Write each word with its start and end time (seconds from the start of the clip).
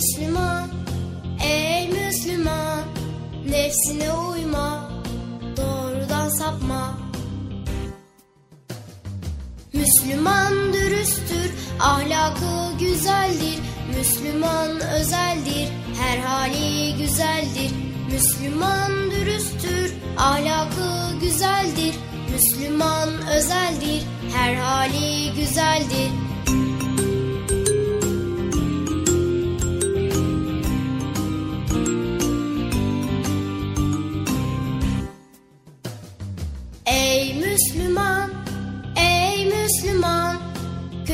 Müslüman, 0.00 0.68
ey 1.44 1.88
Müslüman, 1.88 2.84
nefsine 3.48 4.12
uyma, 4.12 4.90
doğrudan 5.56 6.28
sapma. 6.28 6.98
Müslüman 9.72 10.72
dürüsttür, 10.72 11.50
ahlakı 11.80 12.78
güzeldir. 12.78 13.58
Müslüman 13.98 14.80
özeldir, 14.80 15.68
her 16.00 16.18
hali 16.18 16.96
güzeldir. 16.96 17.70
Müslüman 18.12 19.10
dürüsttür, 19.10 19.94
ahlakı 20.18 21.18
güzeldir. 21.20 21.94
Müslüman 22.32 23.08
özeldir, 23.36 24.02
her 24.36 24.54
hali 24.54 25.32
güzeldir. 25.34 26.29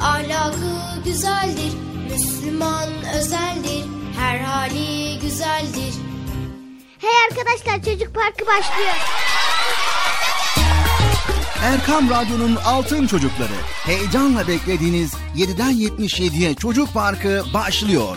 ahlakı 0.00 1.02
güzeldir. 1.04 1.72
Müslüman 2.12 2.88
özeldir, 3.18 3.84
her 4.18 4.38
hali 4.38 5.18
güzeldir. 5.18 5.94
Hey 6.98 7.10
arkadaşlar 7.30 7.92
çocuk 7.92 8.14
parkı 8.14 8.46
başlıyor. 8.46 8.94
Erkam 11.62 12.10
Radyo'nun 12.10 12.56
Altın 12.56 13.06
Çocukları. 13.06 13.52
Heyecanla 13.84 14.48
beklediğiniz 14.48 15.14
7'den 15.36 15.72
77'ye 15.72 16.54
Çocuk 16.54 16.94
Parkı 16.94 17.42
başlıyor. 17.54 18.16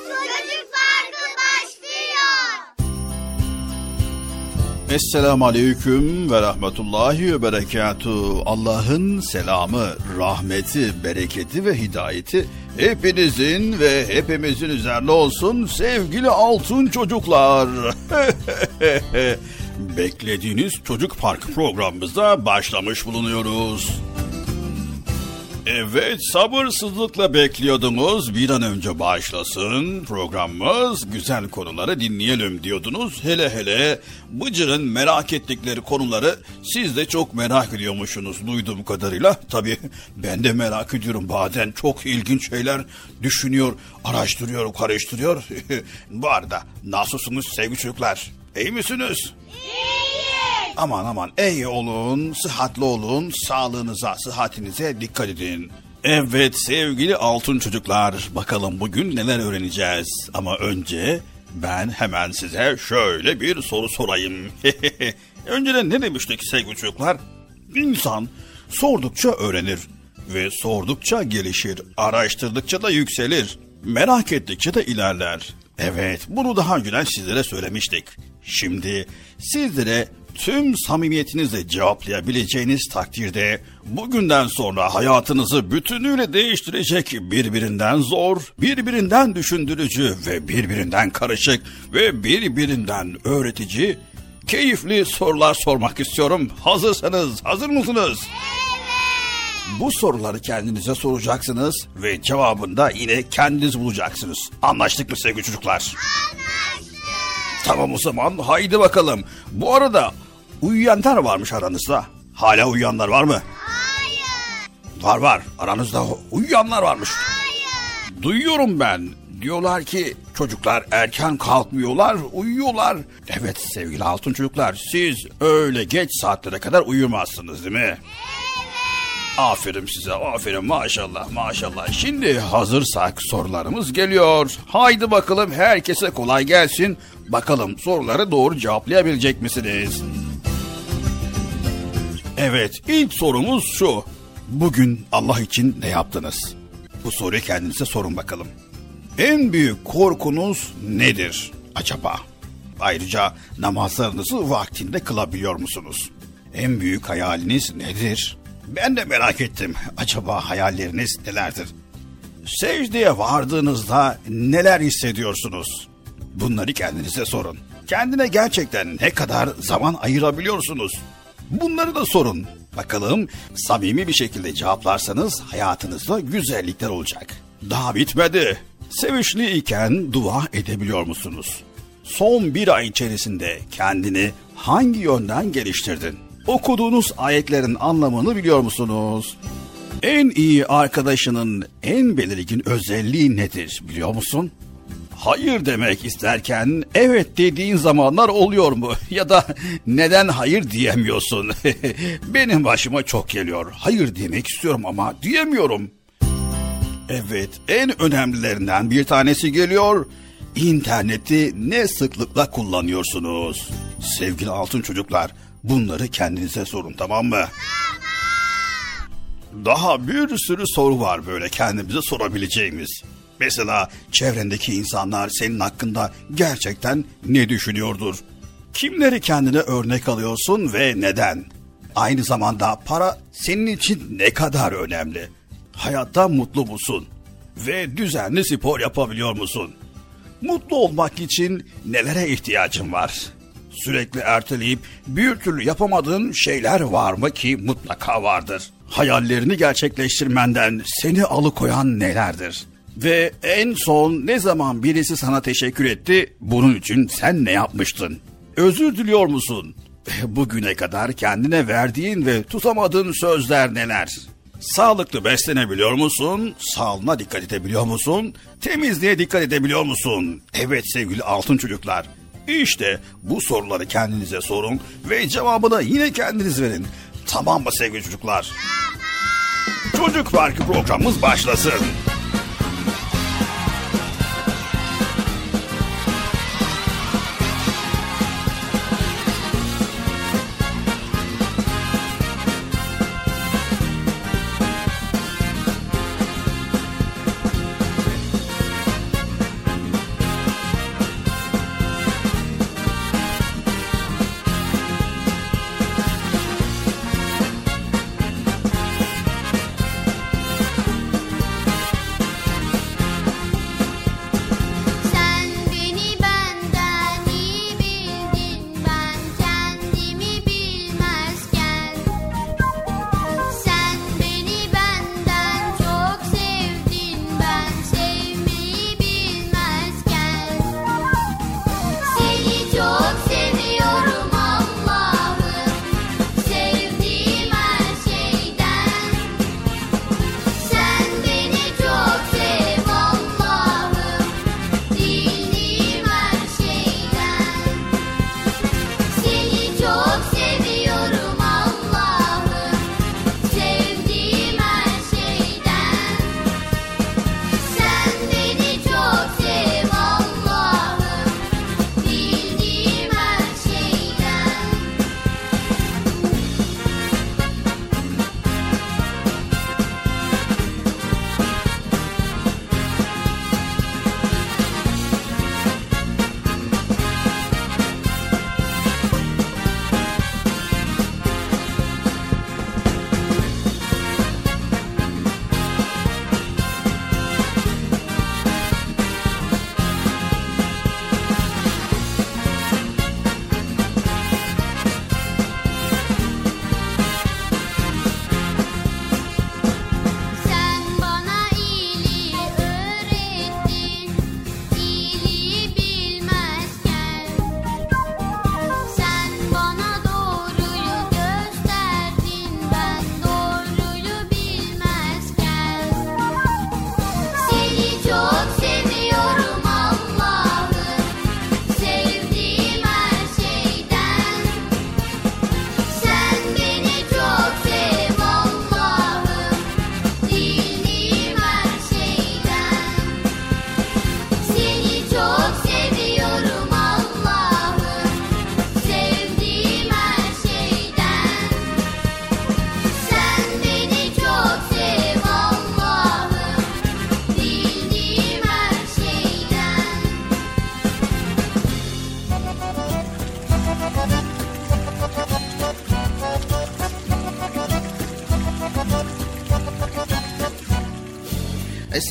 Esselamu 4.91 5.45
Aleyküm 5.45 6.31
ve 6.31 6.41
Rahmetullahi 6.41 7.33
ve 7.33 7.41
Berekatuhu. 7.41 8.43
Allah'ın 8.45 9.19
selamı, 9.19 9.87
rahmeti, 10.17 11.03
bereketi 11.03 11.65
ve 11.65 11.79
hidayeti 11.79 12.47
hepinizin 12.77 13.79
ve 13.79 14.07
hepimizin 14.07 14.69
üzerine 14.69 15.11
olsun 15.11 15.65
sevgili 15.65 16.29
altın 16.29 16.87
çocuklar. 16.87 17.69
Beklediğiniz 19.97 20.73
Çocuk 20.83 21.17
Park 21.17 21.55
programımıza 21.55 22.45
başlamış 22.45 23.05
bulunuyoruz. 23.05 23.89
Evet 25.65 26.19
sabırsızlıkla 26.31 27.33
bekliyordunuz 27.33 28.35
bir 28.35 28.49
an 28.49 28.61
önce 28.61 28.99
başlasın 28.99 30.05
programımız 30.05 31.11
güzel 31.11 31.49
konuları 31.49 31.99
dinleyelim 31.99 32.63
diyordunuz. 32.63 33.23
Hele 33.23 33.49
hele 33.49 33.99
Bıcır'ın 34.29 34.83
merak 34.83 35.33
ettikleri 35.33 35.81
konuları 35.81 36.35
siz 36.73 36.97
de 36.97 37.05
çok 37.05 37.33
merak 37.33 37.73
ediyormuşsunuz 37.73 38.47
duyduğum 38.47 38.83
kadarıyla. 38.83 39.33
Tabii 39.49 39.77
ben 40.17 40.43
de 40.43 40.53
merak 40.53 40.93
ediyorum 40.93 41.29
bazen 41.29 41.71
çok 41.71 42.05
ilginç 42.05 42.49
şeyler 42.49 42.81
düşünüyor, 43.23 43.73
araştırıyor, 44.03 44.73
karıştırıyor. 44.73 45.43
Bu 46.09 46.29
arada 46.29 46.63
nasılsınız 46.83 47.45
sevgili 47.47 47.77
çocuklar? 47.77 48.31
İyi 48.55 48.71
misiniz? 48.71 49.33
Aman 50.77 51.05
aman 51.05 51.31
iyi 51.39 51.67
olun, 51.67 52.33
sıhhatli 52.33 52.83
olun, 52.83 53.31
sağlığınıza, 53.47 54.15
sıhhatinize 54.15 55.01
dikkat 55.01 55.29
edin. 55.29 55.71
Evet 56.03 56.59
sevgili 56.59 57.15
altın 57.15 57.59
çocuklar, 57.59 58.29
bakalım 58.35 58.79
bugün 58.79 59.15
neler 59.15 59.39
öğreneceğiz. 59.39 60.29
Ama 60.33 60.55
önce 60.57 61.19
ben 61.53 61.89
hemen 61.89 62.31
size 62.31 62.77
şöyle 62.87 63.41
bir 63.41 63.61
soru 63.61 63.89
sorayım. 63.89 64.51
Önceden 65.45 65.89
ne 65.89 66.01
demiştik 66.01 66.43
sevgili 66.43 66.75
çocuklar? 66.75 67.17
İnsan 67.75 68.29
sordukça 68.69 69.29
öğrenir 69.29 69.79
ve 70.33 70.49
sordukça 70.51 71.23
gelişir, 71.23 71.81
araştırdıkça 71.97 72.81
da 72.81 72.89
yükselir, 72.89 73.59
merak 73.83 74.31
ettikçe 74.31 74.73
de 74.73 74.85
ilerler. 74.85 75.53
Evet, 75.77 76.21
bunu 76.27 76.55
daha 76.55 76.77
önceden 76.77 77.03
sizlere 77.03 77.43
söylemiştik. 77.43 78.05
Şimdi 78.43 79.07
sizlere 79.39 80.07
tüm 80.35 80.77
samimiyetinizle 80.77 81.67
cevaplayabileceğiniz 81.67 82.89
takdirde 82.91 83.61
bugünden 83.85 84.47
sonra 84.47 84.95
hayatınızı 84.95 85.71
bütünüyle 85.71 86.33
değiştirecek 86.33 87.11
birbirinden 87.21 87.97
zor, 87.97 88.53
birbirinden 88.61 89.35
düşündürücü 89.35 90.15
ve 90.27 90.47
birbirinden 90.47 91.09
karışık 91.09 91.63
ve 91.93 92.23
birbirinden 92.23 93.27
öğretici 93.27 93.97
keyifli 94.47 95.05
sorular 95.05 95.53
sormak 95.53 95.99
istiyorum. 95.99 96.51
Hazırsanız, 96.63 97.43
hazır 97.43 97.69
mısınız? 97.69 98.19
Bu 99.79 99.91
soruları 99.91 100.39
kendinize 100.39 100.95
soracaksınız 100.95 101.87
ve 101.95 102.21
cevabında 102.21 102.89
yine 102.89 103.29
kendiniz 103.29 103.79
bulacaksınız. 103.79 104.49
Anlaştık 104.61 105.09
mı 105.09 105.17
sevgili 105.17 105.43
çocuklar? 105.43 105.73
Anlaştık. 105.73 106.80
Tamam 107.71 107.93
o 107.93 107.97
zaman 107.97 108.37
haydi 108.37 108.79
bakalım. 108.79 109.23
Bu 109.51 109.75
arada 109.75 110.11
uyuyanlar 110.61 111.17
varmış 111.17 111.53
aranızda. 111.53 112.05
Hala 112.33 112.65
uyuyanlar 112.65 113.07
var 113.07 113.23
mı? 113.23 113.41
Hayır. 113.55 115.03
Var 115.03 115.17
var 115.17 115.41
aranızda 115.59 116.03
uyuyanlar 116.31 116.83
varmış. 116.83 117.09
Hayır. 117.09 118.21
Duyuyorum 118.23 118.79
ben. 118.79 119.09
Diyorlar 119.41 119.83
ki 119.83 120.13
çocuklar 120.35 120.83
erken 120.91 121.37
kalkmıyorlar, 121.37 122.17
uyuyorlar. 122.33 122.97
Evet 123.29 123.57
sevgili 123.73 124.03
altın 124.03 124.33
çocuklar 124.33 124.81
siz 124.91 125.15
öyle 125.41 125.83
geç 125.83 126.09
saatlere 126.21 126.59
kadar 126.59 126.81
uyumazsınız 126.81 127.63
değil 127.63 127.75
mi? 127.75 127.79
Evet. 127.81 127.97
Aferin 129.37 129.85
size, 129.85 130.13
aferin 130.13 130.65
maşallah 130.65 131.31
maşallah. 131.31 131.91
Şimdi 131.91 132.39
hazırsak 132.39 133.17
sorularımız 133.21 133.93
geliyor. 133.93 134.51
Haydi 134.67 135.11
bakalım 135.11 135.51
herkese 135.51 136.09
kolay 136.09 136.43
gelsin. 136.43 136.97
Bakalım 137.31 137.79
soruları 137.79 138.31
doğru 138.31 138.57
cevaplayabilecek 138.57 139.41
misiniz? 139.41 140.01
Evet, 142.37 142.81
ilk 142.87 143.13
sorumuz 143.13 143.63
şu. 143.73 144.03
Bugün 144.47 145.05
Allah 145.11 145.39
için 145.39 145.75
ne 145.81 145.87
yaptınız? 145.87 146.55
Bu 147.03 147.11
soruyu 147.11 147.41
kendinize 147.41 147.85
sorun 147.85 148.17
bakalım. 148.17 148.47
En 149.17 149.53
büyük 149.53 149.85
korkunuz 149.85 150.73
nedir 150.89 151.51
acaba? 151.75 152.15
Ayrıca 152.79 153.33
namazlarınızı 153.57 154.49
vaktinde 154.49 154.99
kılabiliyor 154.99 155.55
musunuz? 155.55 156.09
En 156.53 156.79
büyük 156.81 157.09
hayaliniz 157.09 157.75
nedir? 157.75 158.37
Ben 158.67 158.97
de 158.97 159.05
merak 159.05 159.41
ettim. 159.41 159.73
Acaba 159.97 160.49
hayalleriniz 160.49 161.19
nelerdir? 161.27 161.67
Secdeye 162.45 163.17
vardığınızda 163.17 164.19
neler 164.29 164.81
hissediyorsunuz? 164.81 165.90
Bunları 166.35 166.73
kendinize 166.73 167.25
sorun. 167.25 167.57
Kendine 167.87 168.27
gerçekten 168.27 168.97
ne 169.01 169.09
kadar 169.09 169.49
zaman 169.59 169.95
ayırabiliyorsunuz? 170.01 170.91
Bunları 171.49 171.95
da 171.95 172.05
sorun. 172.05 172.45
Bakalım 172.77 173.27
samimi 173.55 174.07
bir 174.07 174.13
şekilde 174.13 174.53
cevaplarsanız 174.53 175.41
hayatınızda 175.41 176.19
güzellikler 176.19 176.89
olacak. 176.89 177.27
Daha 177.69 177.95
bitmedi. 177.95 178.57
Sevinçli 178.89 179.51
iken 179.51 180.13
dua 180.13 180.43
edebiliyor 180.53 181.03
musunuz? 181.07 181.63
Son 182.03 182.55
bir 182.55 182.67
ay 182.67 182.87
içerisinde 182.87 183.59
kendini 183.71 184.31
hangi 184.55 184.99
yönden 184.99 185.51
geliştirdin? 185.51 186.17
Okuduğunuz 186.47 187.13
ayetlerin 187.17 187.77
anlamını 187.79 188.35
biliyor 188.35 188.59
musunuz? 188.59 189.37
En 190.03 190.29
iyi 190.29 190.65
arkadaşının 190.65 191.65
en 191.83 192.17
belirgin 192.17 192.69
özelliği 192.69 193.37
nedir 193.37 193.81
biliyor 193.89 194.15
musun? 194.15 194.51
Hayır 195.21 195.65
demek 195.65 196.05
isterken 196.05 196.83
evet 196.95 197.37
dediğin 197.37 197.77
zamanlar 197.77 198.29
oluyor 198.29 198.71
mu? 198.71 198.93
Ya 199.09 199.29
da 199.29 199.45
neden 199.87 200.27
hayır 200.27 200.71
diyemiyorsun? 200.71 201.51
Benim 202.27 202.63
başıma 202.63 203.03
çok 203.03 203.29
geliyor. 203.29 203.71
Hayır 203.77 204.15
demek 204.15 204.47
istiyorum 204.47 204.85
ama 204.85 205.13
diyemiyorum. 205.21 205.91
Evet, 207.09 207.49
en 207.67 208.01
önemlilerinden 208.01 208.91
bir 208.91 209.03
tanesi 209.03 209.51
geliyor. 209.51 210.05
İnterneti 210.55 211.69
ne 211.69 211.87
sıklıkla 211.87 212.51
kullanıyorsunuz? 212.51 213.69
Sevgili 214.17 214.49
altın 214.49 214.81
çocuklar, 214.81 215.31
bunları 215.63 216.07
kendinize 216.07 216.65
sorun 216.65 216.93
tamam 216.93 217.25
mı? 217.25 217.45
Daha 219.65 220.07
bir 220.07 220.37
sürü 220.37 220.63
soru 220.67 220.99
var 220.99 221.27
böyle 221.27 221.49
kendimize 221.49 222.01
sorabileceğimiz. 222.01 223.03
Mesela 223.41 223.89
çevrendeki 224.11 224.73
insanlar 224.73 225.29
senin 225.29 225.59
hakkında 225.59 226.11
gerçekten 226.35 227.05
ne 227.25 227.49
düşünüyordur? 227.49 228.15
Kimleri 228.73 229.19
kendine 229.21 229.57
örnek 229.57 230.09
alıyorsun 230.09 230.73
ve 230.73 230.93
neden? 230.97 231.45
Aynı 231.95 232.23
zamanda 232.23 232.79
para 232.85 233.17
senin 233.31 233.67
için 233.67 234.17
ne 234.17 234.33
kadar 234.33 234.71
önemli? 234.71 235.29
Hayatta 235.71 236.27
mutlu 236.27 236.65
musun? 236.65 237.07
Ve 237.57 237.97
düzenli 237.97 238.45
spor 238.45 238.79
yapabiliyor 238.79 239.37
musun? 239.37 239.71
Mutlu 240.41 240.75
olmak 240.75 241.19
için 241.19 241.65
nelere 241.85 242.27
ihtiyacın 242.27 242.91
var? 242.91 243.25
Sürekli 243.71 244.19
erteleyip 244.19 244.79
bir 245.07 245.35
türlü 245.35 245.63
yapamadığın 245.63 246.31
şeyler 246.31 246.81
var 246.81 247.13
mı 247.13 247.31
ki 247.31 247.57
mutlaka 247.57 248.23
vardır. 248.23 248.63
Hayallerini 248.89 249.57
gerçekleştirmenden 249.57 250.81
seni 250.85 251.23
alıkoyan 251.25 251.99
nelerdir? 251.99 252.70
Ve 252.97 253.31
en 253.43 253.73
son 253.73 254.13
ne 254.25 254.39
zaman 254.39 254.83
birisi 254.83 255.17
sana 255.17 255.41
teşekkür 255.41 255.85
etti, 255.85 256.33
bunun 256.41 256.75
için 256.75 257.07
sen 257.07 257.45
ne 257.45 257.51
yapmıştın? 257.51 258.19
Özür 258.55 258.97
diliyor 258.97 259.25
musun? 259.27 259.75
Bugüne 260.23 260.75
kadar 260.75 261.13
kendine 261.13 261.67
verdiğin 261.67 262.25
ve 262.25 262.43
tutamadığın 262.43 263.11
sözler 263.11 263.73
neler? 263.73 264.09
Sağlıklı 264.59 265.25
beslenebiliyor 265.25 265.93
musun? 265.93 266.55
Sağlığına 266.59 267.19
dikkat 267.19 267.43
edebiliyor 267.43 267.85
musun? 267.85 268.33
Temizliğe 268.61 269.19
dikkat 269.19 269.41
edebiliyor 269.41 269.83
musun? 269.83 270.41
Evet 270.53 270.83
sevgili 270.93 271.23
altın 271.23 271.57
çocuklar. 271.57 272.05
İşte 272.47 272.99
bu 273.23 273.41
soruları 273.41 273.85
kendinize 273.85 274.41
sorun 274.41 274.79
ve 275.09 275.29
cevabını 275.29 275.81
yine 275.83 276.11
kendiniz 276.11 276.61
verin. 276.61 276.87
Tamam 277.27 277.63
mı 277.63 277.69
sevgili 277.71 278.03
çocuklar? 278.03 278.51
Çocuk 279.97 280.31
Parkı 280.31 280.63
programımız 280.63 281.21
başlasın. 281.21 281.73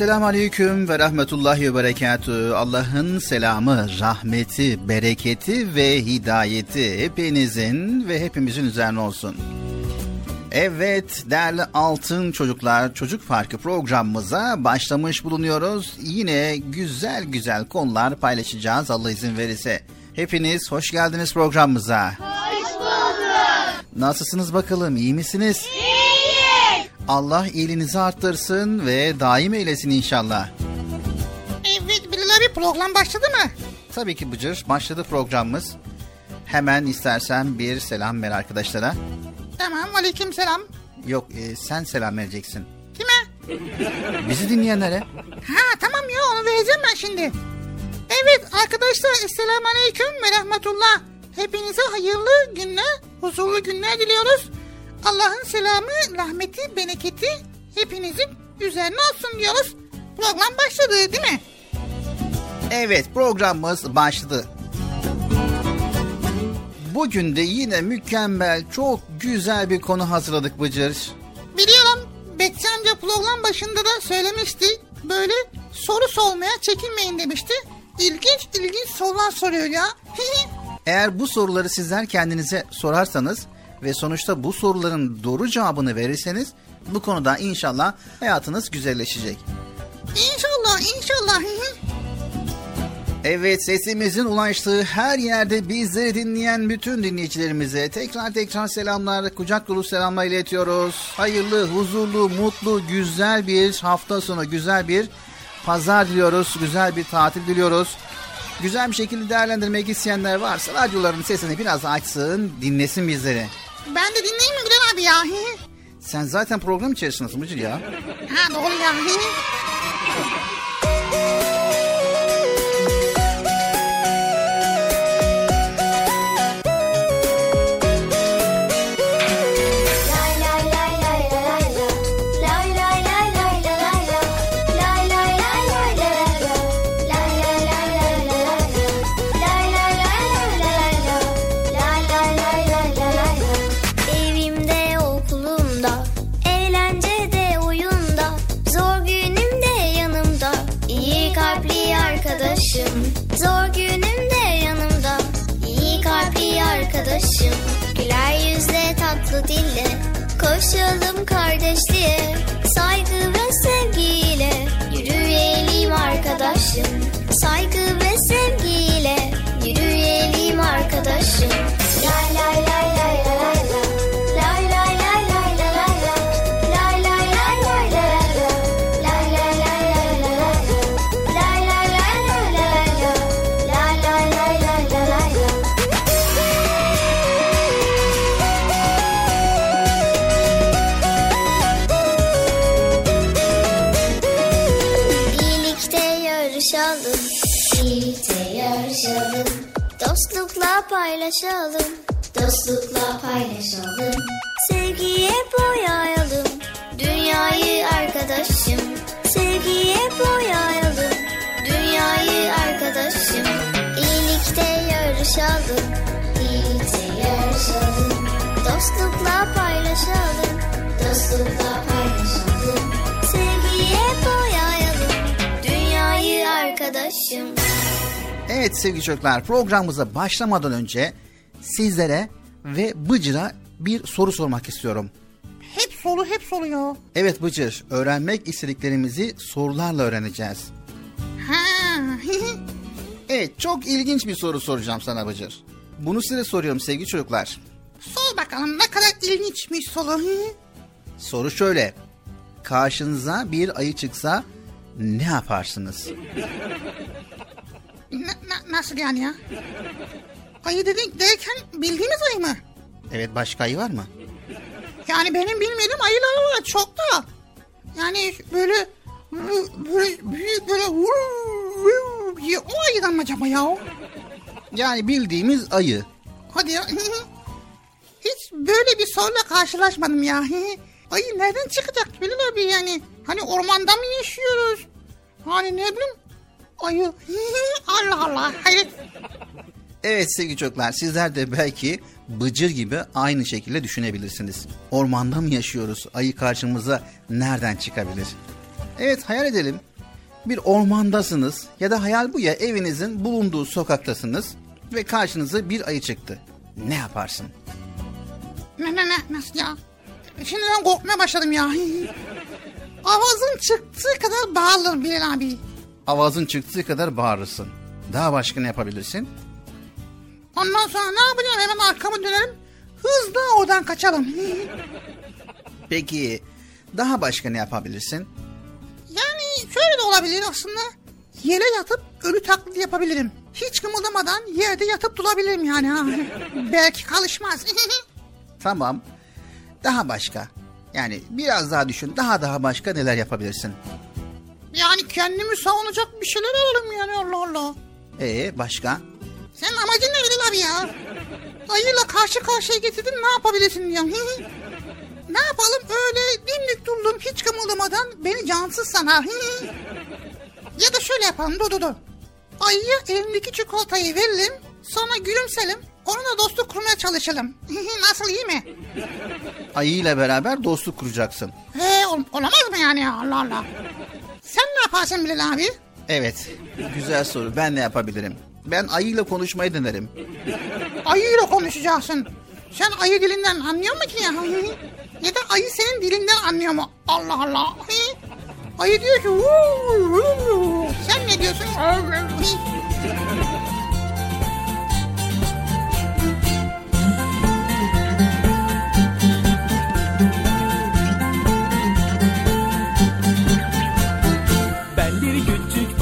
Esselamu 0.01 0.27
Aleyküm 0.27 0.89
ve 0.89 0.99
Rahmetullahi 0.99 1.63
ve 1.63 1.75
Berekatü. 1.75 2.53
Allah'ın 2.57 3.19
selamı, 3.19 3.87
rahmeti, 4.01 4.89
bereketi 4.89 5.75
ve 5.75 6.05
hidayeti 6.05 7.05
hepinizin 7.05 8.09
ve 8.09 8.21
hepimizin 8.21 8.65
üzerine 8.65 9.01
olsun. 9.01 9.37
Evet 10.53 11.25
değerli 11.31 11.63
altın 11.75 12.33
çocuklar 12.33 12.95
çocuk 12.95 13.23
farkı 13.23 13.59
programımıza 13.59 14.55
başlamış 14.59 15.25
bulunuyoruz. 15.25 15.97
Yine 16.03 16.57
güzel 16.57 17.25
güzel 17.25 17.65
konular 17.65 18.17
paylaşacağız 18.17 18.91
Allah 18.91 19.11
izin 19.11 19.39
verirse. 19.39 19.83
Hepiniz 20.15 20.73
hoş 20.73 20.91
geldiniz 20.91 21.35
programımıza. 21.35 22.13
Hoş 22.19 22.75
bulduk. 22.75 22.91
Nasılsınız 23.97 24.55
bakalım 24.55 24.97
iyi 24.97 25.15
misiniz? 25.15 25.67
İyiyiz. 25.75 25.80
Allah 27.11 27.47
iyiliğinizi 27.47 27.99
arttırsın 27.99 28.87
ve 28.87 29.21
daim 29.21 29.55
eylesin 29.55 29.91
inşallah. 29.91 30.49
Evet 31.65 32.13
Bilal 32.13 32.37
abi 32.39 32.55
program 32.55 32.95
başladı 32.95 33.25
mı? 33.31 33.51
Tabii 33.95 34.15
ki 34.15 34.33
Bıcır 34.33 34.65
başladı 34.69 35.05
programımız. 35.11 35.77
Hemen 36.47 36.87
istersen 36.87 37.59
bir 37.59 37.81
selam 37.81 38.23
ver 38.23 38.31
arkadaşlara. 38.31 38.95
Tamam 39.59 39.95
aleyküm 39.95 40.33
selam. 40.33 40.61
Yok 41.07 41.29
e, 41.35 41.57
sen 41.57 41.85
selam 41.85 42.19
vereceksin. 42.19 42.65
Kime? 42.99 43.59
Bizi 44.29 44.49
dinleyenlere. 44.49 44.99
Ha 45.47 45.79
tamam 45.81 46.11
ya 46.11 46.21
onu 46.33 46.47
vereceğim 46.47 46.81
ben 46.91 46.95
şimdi. 46.95 47.33
Evet 48.23 48.47
arkadaşlar 48.63 49.11
Esselamu 49.25 49.67
Aleyküm 49.75 50.07
ve 50.07 50.39
Rahmetullah. 50.39 51.01
Hepinize 51.37 51.83
hayırlı 51.91 52.55
günler, 52.55 53.01
huzurlu 53.21 53.63
günler 53.63 53.99
diliyoruz. 54.01 54.51
Allah'ın 55.05 55.45
selamı, 55.45 56.17
rahmeti, 56.19 56.77
bereketi 56.77 57.29
hepinizin 57.75 58.29
üzerine 58.61 58.97
olsun 58.97 59.39
diyoruz. 59.39 59.77
Program 60.17 60.59
başladı 60.67 61.13
değil 61.13 61.33
mi? 61.33 61.41
Evet 62.71 63.07
programımız 63.15 63.95
başladı. 63.95 64.47
Bugün 66.95 67.37
de 67.37 67.41
yine 67.41 67.81
mükemmel, 67.81 68.65
çok 68.73 69.01
güzel 69.21 69.71
bir 69.71 69.81
konu 69.81 70.11
hazırladık 70.11 70.61
Bıcır. 70.61 70.97
Biliyorum 71.59 72.09
Betsi 72.39 72.69
amca 72.69 72.95
program 72.95 73.43
başında 73.43 73.81
da 73.81 74.01
söylemişti. 74.01 74.67
Böyle 75.05 75.33
soru 75.73 76.09
sormaya 76.09 76.51
çekinmeyin 76.61 77.19
demişti. 77.19 77.55
İlginç 77.99 78.49
ilginç 78.55 78.89
sorular 78.95 79.31
soruyor 79.31 79.65
ya. 79.67 79.85
Eğer 80.87 81.19
bu 81.19 81.27
soruları 81.29 81.69
sizler 81.69 82.07
kendinize 82.07 82.65
sorarsanız 82.71 83.47
ve 83.83 83.95
sonuçta 83.95 84.45
bu 84.45 84.53
soruların 84.53 85.23
doğru 85.25 85.49
cevabını 85.49 85.97
verirseniz 85.97 86.53
bu 86.87 87.03
konuda 87.03 87.37
inşallah 87.37 87.95
hayatınız 88.21 88.71
güzelleşecek. 88.71 89.39
İnşallah 90.11 90.81
inşallah. 90.97 91.41
Evet 93.25 93.65
sesimizin 93.65 94.25
ulaştığı 94.25 94.83
her 94.83 95.19
yerde 95.19 95.69
bizleri 95.69 96.15
dinleyen 96.15 96.71
bütün 96.71 97.03
dinleyicilerimize 97.03 97.89
tekrar 97.89 98.33
tekrar 98.33 98.69
selamlar, 98.69 99.35
kucak 99.35 99.69
dolu 99.69 99.85
selamlar 99.85 100.25
iletiyoruz. 100.25 100.95
Hayırlı, 101.17 101.69
huzurlu, 101.69 102.29
mutlu, 102.29 102.83
güzel 102.89 103.47
bir 103.47 103.75
hafta 103.75 104.21
sonu, 104.21 104.51
güzel 104.51 104.89
bir 104.89 105.09
pazar 105.67 106.09
diliyoruz, 106.09 106.57
güzel 106.61 106.97
bir 106.97 107.05
tatil 107.05 107.47
diliyoruz. 107.47 107.97
Güzel 108.63 108.91
bir 108.91 108.97
şekilde 108.97 109.29
değerlendirmek 109.29 109.89
isteyenler 109.89 110.37
varsa 110.37 110.75
radyoların 110.75 111.23
sesini 111.23 111.59
biraz 111.59 111.85
açsın, 111.85 112.53
dinlesin 112.61 113.09
bizleri. 113.09 113.47
Ben 113.87 114.11
de 114.15 114.19
dinleyeyim 114.19 114.55
mi 114.55 114.63
Bilal 114.67 114.95
abi 114.95 115.03
ya? 115.03 115.25
Sen 116.01 116.23
zaten 116.25 116.61
program 116.61 116.93
içerisindesin 116.93 117.41
Bıcır 117.43 117.57
ya. 117.59 117.81
Ha 118.37 118.55
doğru 118.55 118.83
ya. 118.83 118.93
Koşalım 160.91 161.27
kardeşliğe, 161.27 162.37
saygı 162.75 163.20
paylaşalım, 201.31 201.93
dostlukla 202.35 203.21
paylaşalım. 203.21 204.23
Sevgiye 204.71 205.31
boyayalım, 205.59 206.47
dünyayı 206.99 207.87
arkadaşım. 207.89 208.81
Sevgiye 209.25 209.97
boyayalım, 210.19 211.15
dünyayı 211.67 212.55
arkadaşım. 212.55 213.47
İyilikte 213.99 214.93
yarışalım, 214.93 215.87
iyilikte 216.41 217.29
yarışalım. 217.29 218.27
Dostlukla 218.57 219.55
paylaşalım, 219.55 220.61
dostlukla 220.99 221.85
paylaşalım. 221.89 222.93
Sevgiye 223.23 224.07
boyayalım, 224.27 225.27
dünyayı 225.63 226.49
arkadaşım. 226.49 227.55
Evet 228.53 228.79
sevgili 228.79 229.03
çocuklar 229.03 229.45
programımıza 229.45 230.15
başlamadan 230.15 230.73
önce 230.73 231.13
sizlere 231.63 232.29
ve 232.65 232.93
Bıcır'a 233.11 233.53
bir 233.81 234.07
soru 234.07 234.33
sormak 234.33 234.69
istiyorum. 234.69 235.11
Hep 235.61 235.93
soru 236.03 236.25
hep 236.25 236.43
soru 236.43 236.67
ya. 236.67 236.97
Evet 237.15 237.43
Bıcır, 237.43 237.85
öğrenmek 237.91 238.49
istediklerimizi 238.49 239.35
sorularla 239.39 240.03
öğreneceğiz. 240.03 240.59
Ha. 241.49 241.55
Evet, 243.33 243.59
çok 243.59 243.87
ilginç 243.87 244.27
bir 244.27 244.35
soru 244.35 244.61
soracağım 244.61 245.01
sana 245.01 245.27
Bıcır. 245.27 245.65
Bunu 245.99 246.23
size 246.23 246.45
soruyorum 246.45 246.81
sevgili 246.81 247.07
çocuklar. 247.07 247.61
Sor 248.01 248.37
bakalım 248.37 248.79
ne 248.79 248.87
kadar 248.91 249.33
ilginçmiş 249.33 249.89
soru. 249.91 250.21
Soru 251.19 251.51
şöyle. 251.51 251.95
Karşınıza 252.63 253.45
bir 253.53 253.79
ayı 253.79 253.93
çıksa 253.93 254.45
ne 254.99 255.23
yaparsınız? 255.23 256.09
Na- 258.13 258.27
na- 258.27 258.79
nasıl 258.79 258.97
yani 258.99 259.21
ya? 259.21 259.35
Ayı 260.65 260.87
dedik 260.87 261.21
derken 261.21 261.57
bildiğimiz 261.73 262.23
ayı 262.31 262.41
mı? 262.41 262.57
Evet, 263.13 263.31
başka 263.35 263.65
ayı 263.65 263.77
var 263.77 263.91
mı? 263.91 264.07
Yani 265.09 265.35
benim 265.35 265.61
bilmediğim 265.61 266.01
ayılar 266.01 266.55
var 266.55 266.65
çok 266.65 266.99
da. 266.99 267.25
Yani 267.99 268.35
böyle 268.53 268.89
böyle 269.33 270.19
büyük 270.33 270.69
böyle 270.69 270.83
o 272.59 272.81
ayıdan 272.87 273.15
mı 273.15 273.23
acaba 273.23 273.47
ya? 273.47 273.77
Yani 274.77 275.09
bildiğimiz 275.09 275.73
ayı. 275.73 276.05
Hadi 276.55 276.73
ya. 276.73 276.87
Hiç 278.21 278.53
böyle 278.53 278.99
bir 278.99 279.07
soruyla 279.07 279.43
karşılaşmadım 279.49 280.23
ya. 280.23 280.37
Ayı 281.11 281.39
nereden 281.39 281.69
çıkacak 281.69 282.09
Bilal 282.21 282.49
abi 282.53 282.63
yani? 282.63 283.03
Hani 283.27 283.43
ormanda 283.43 283.93
mı 283.93 284.07
yaşıyoruz? 284.19 284.87
Hani 285.45 285.77
ne 285.77 285.87
bileyim 285.87 286.15
ayı. 286.79 287.13
Allah 287.87 288.25
Allah. 288.25 288.53
Hayır. 288.65 288.89
Evet 290.05 290.37
sevgili 290.37 290.57
çocuklar 290.57 290.93
sizler 290.93 291.35
de 291.35 291.53
belki 291.53 292.01
Bıcır 292.29 292.71
gibi 292.71 292.99
aynı 293.15 293.47
şekilde 293.47 293.85
düşünebilirsiniz. 293.85 294.67
Ormanda 294.91 295.41
mı 295.41 295.49
yaşıyoruz? 295.55 296.07
Ayı 296.15 296.37
karşımıza 296.37 297.03
nereden 297.31 297.77
çıkabilir? 297.77 298.27
Evet 298.99 299.25
hayal 299.25 299.47
edelim. 299.47 299.81
Bir 300.47 300.59
ormandasınız 300.65 301.65
ya 301.81 301.91
da 301.91 302.03
hayal 302.03 302.33
bu 302.33 302.41
ya 302.41 302.53
evinizin 302.53 303.25
bulunduğu 303.25 303.65
sokaktasınız 303.65 304.55
ve 304.93 305.03
karşınıza 305.03 305.71
bir 305.71 305.89
ayı 305.89 306.01
çıktı. 306.01 306.39
Ne 306.87 306.95
yaparsın? 306.95 307.47
Ne 308.79 308.97
ne 308.97 309.09
ne 309.09 309.17
nasıl 309.31 309.59
ya? 309.59 309.77
Şimdiden 310.45 310.85
korkmaya 310.85 311.19
başladım 311.19 311.53
ya. 311.53 311.65
Avazın 313.05 313.59
çıktığı 313.61 314.19
kadar 314.23 314.55
bağırır 314.55 315.05
Bilal 315.05 315.33
abi. 315.35 315.57
Avazın 316.07 316.47
çıktığı 316.47 316.85
kadar 316.87 317.17
bağırırsın. 317.17 317.69
Daha 318.13 318.33
başka 318.33 318.61
ne 318.61 318.67
yapabilirsin? 318.67 319.29
Ondan 320.57 320.87
sonra 320.89 321.11
ne 321.11 321.21
yapacağım 321.29 321.61
hemen 321.61 321.79
arkamı 321.91 322.17
dönerim. 322.23 322.55
Hızla 323.03 323.41
oradan 323.59 323.85
kaçalım. 323.85 324.27
Peki 325.89 326.43
daha 326.97 327.21
başka 327.21 327.51
ne 327.51 327.59
yapabilirsin? 327.59 328.29
Yani 329.11 329.73
şöyle 329.75 329.99
de 329.99 330.03
olabilir 330.03 330.43
aslında. 330.51 330.81
Yere 331.45 331.65
yatıp 331.77 332.01
ölü 332.23 332.43
taklidi 332.43 332.81
yapabilirim. 332.81 333.33
Hiç 333.55 333.83
kımıldamadan 333.83 334.41
yerde 334.55 334.85
yatıp 334.85 335.17
durabilirim 335.17 335.65
yani. 335.65 335.89
Ha. 335.89 336.05
Belki 336.73 337.07
kalışmaz. 337.07 337.65
Tamam. 338.63 339.03
Daha 339.85 340.09
başka. 340.09 340.49
Yani 340.95 341.21
biraz 341.31 341.71
daha 341.71 341.89
düşün. 341.89 342.17
Daha 342.17 342.43
daha 342.43 342.63
başka 342.63 342.93
neler 342.93 343.17
yapabilirsin? 343.17 343.73
yani 344.75 345.09
kendimi 345.09 345.57
savunacak 345.57 346.09
bir 346.21 346.27
şeyler 346.27 346.49
ararım 346.49 346.93
yani 346.99 347.13
Allah 347.13 347.61
Allah. 347.61 347.75
Ee 348.21 348.59
başka? 348.59 349.01
Senin 349.61 349.77
amacın 349.77 350.09
ne 350.09 350.19
Bilal 350.25 350.49
abi 350.49 350.59
ya? 350.59 350.91
Ayıyla 351.69 352.03
karşı 352.07 352.41
karşıya 352.41 352.79
getirdin 352.79 353.15
ne 353.23 353.29
yapabilirsin 353.33 353.91
diyorum. 353.91 354.11
ne 355.31 355.39
yapalım 355.49 355.83
öyle 355.89 356.21
dimdik 356.47 356.87
durdum 356.87 357.19
hiç 357.21 357.45
kımıldamadan 357.45 358.07
beni 358.25 358.47
cansız 358.47 358.89
sanar. 358.89 359.25
ya 360.81 360.93
da 360.95 361.01
şöyle 361.01 361.25
yapalım 361.25 361.59
dur 361.59 361.71
dur 361.71 361.81
dur. 361.81 361.95
Ayıya 362.61 362.97
elindeki 363.09 363.53
çikolatayı 363.53 364.15
verelim 364.15 364.53
sonra 364.83 365.17
gülümselim 365.25 365.79
onunla 366.07 366.39
dostluk 366.39 366.69
kurmaya 366.69 366.97
çalışalım. 366.99 367.55
Nasıl 368.09 368.29
iyi 368.29 368.45
mi? 368.45 368.65
Ayıyla 369.75 370.19
beraber 370.19 370.65
dostluk 370.65 370.99
kuracaksın. 370.99 371.53
He 371.79 372.07
ol- 372.07 372.25
olamaz 372.33 372.69
mı 372.71 372.79
yani 372.79 373.01
ya 373.01 373.13
Allah 373.15 373.37
Allah. 373.41 373.65
Sen 374.43 374.65
ne 374.65 374.81
yaparsın 374.83 375.25
Bilal 375.25 375.53
abi? 375.53 375.69
Evet. 376.09 376.49
Güzel 376.95 377.25
soru. 377.25 377.57
Ben 377.57 377.75
ne 377.77 377.81
yapabilirim? 377.81 378.37
Ben 378.67 378.87
ayıyla 378.89 379.23
konuşmayı 379.23 379.75
denerim. 379.75 380.09
Ayıyla 381.05 381.47
konuşacaksın. 381.51 382.27
Sen 382.73 382.91
ayı 383.01 383.21
dilinden 383.23 383.61
anlıyor 383.61 383.95
musun 383.97 384.09
ki 384.09 384.23
ya? 384.23 384.31
ya 385.23 385.35
da 385.35 385.41
ayı 385.49 385.71
senin 385.71 386.03
dilinden 386.03 386.37
anlıyor 386.49 386.73
mu? 386.73 386.91
Allah 387.09 387.43
Allah. 387.45 387.77
Ayı 388.79 389.01
diyor 389.01 389.17
ki 389.17 389.29
sen 391.09 391.29
ne 391.29 391.43
diyorsun? 391.43 391.67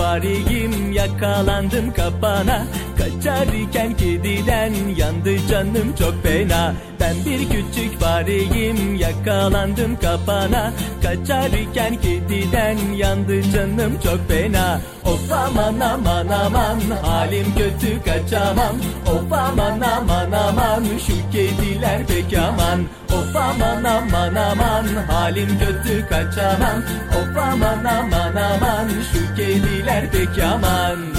Fareyim 0.08 0.92
yakalandım 0.92 1.92
kapana 1.92 2.66
Kaçarken 2.98 3.96
kediden 3.96 4.72
yandı 4.96 5.48
canım 5.50 5.94
çok 5.98 6.22
fena. 6.22 6.74
Ben 7.00 7.16
bir 7.26 7.38
küçük 7.38 8.00
fareyim 8.00 8.94
yakalandım 8.94 9.98
kapana. 10.02 10.72
Kaçarken 11.02 11.96
kediden 12.02 12.78
yandı 12.96 13.42
canım 13.42 13.92
çok 14.04 14.28
fena. 14.28 14.80
Of 15.04 15.32
aman 15.32 15.80
aman 15.80 16.28
aman 16.28 16.80
halim 17.02 17.46
kötü 17.54 18.02
kaçamam. 18.04 18.76
Of 19.06 19.32
aman 19.32 19.80
aman 19.80 20.32
aman 20.32 20.84
şu 21.06 21.30
kediler 21.32 22.06
pek 22.06 22.38
aman. 22.38 22.80
Of 23.18 23.36
aman 23.36 23.84
aman 23.84 24.34
aman 24.34 24.86
halim 25.10 25.48
kötü 25.58 26.08
kaçamam. 26.08 26.82
Of 27.18 27.36
aman 27.36 27.84
aman 27.84 28.36
aman 28.36 28.88
şu 29.12 29.36
kediler 29.36 30.10
pek 30.12 30.44
aman 30.44 31.18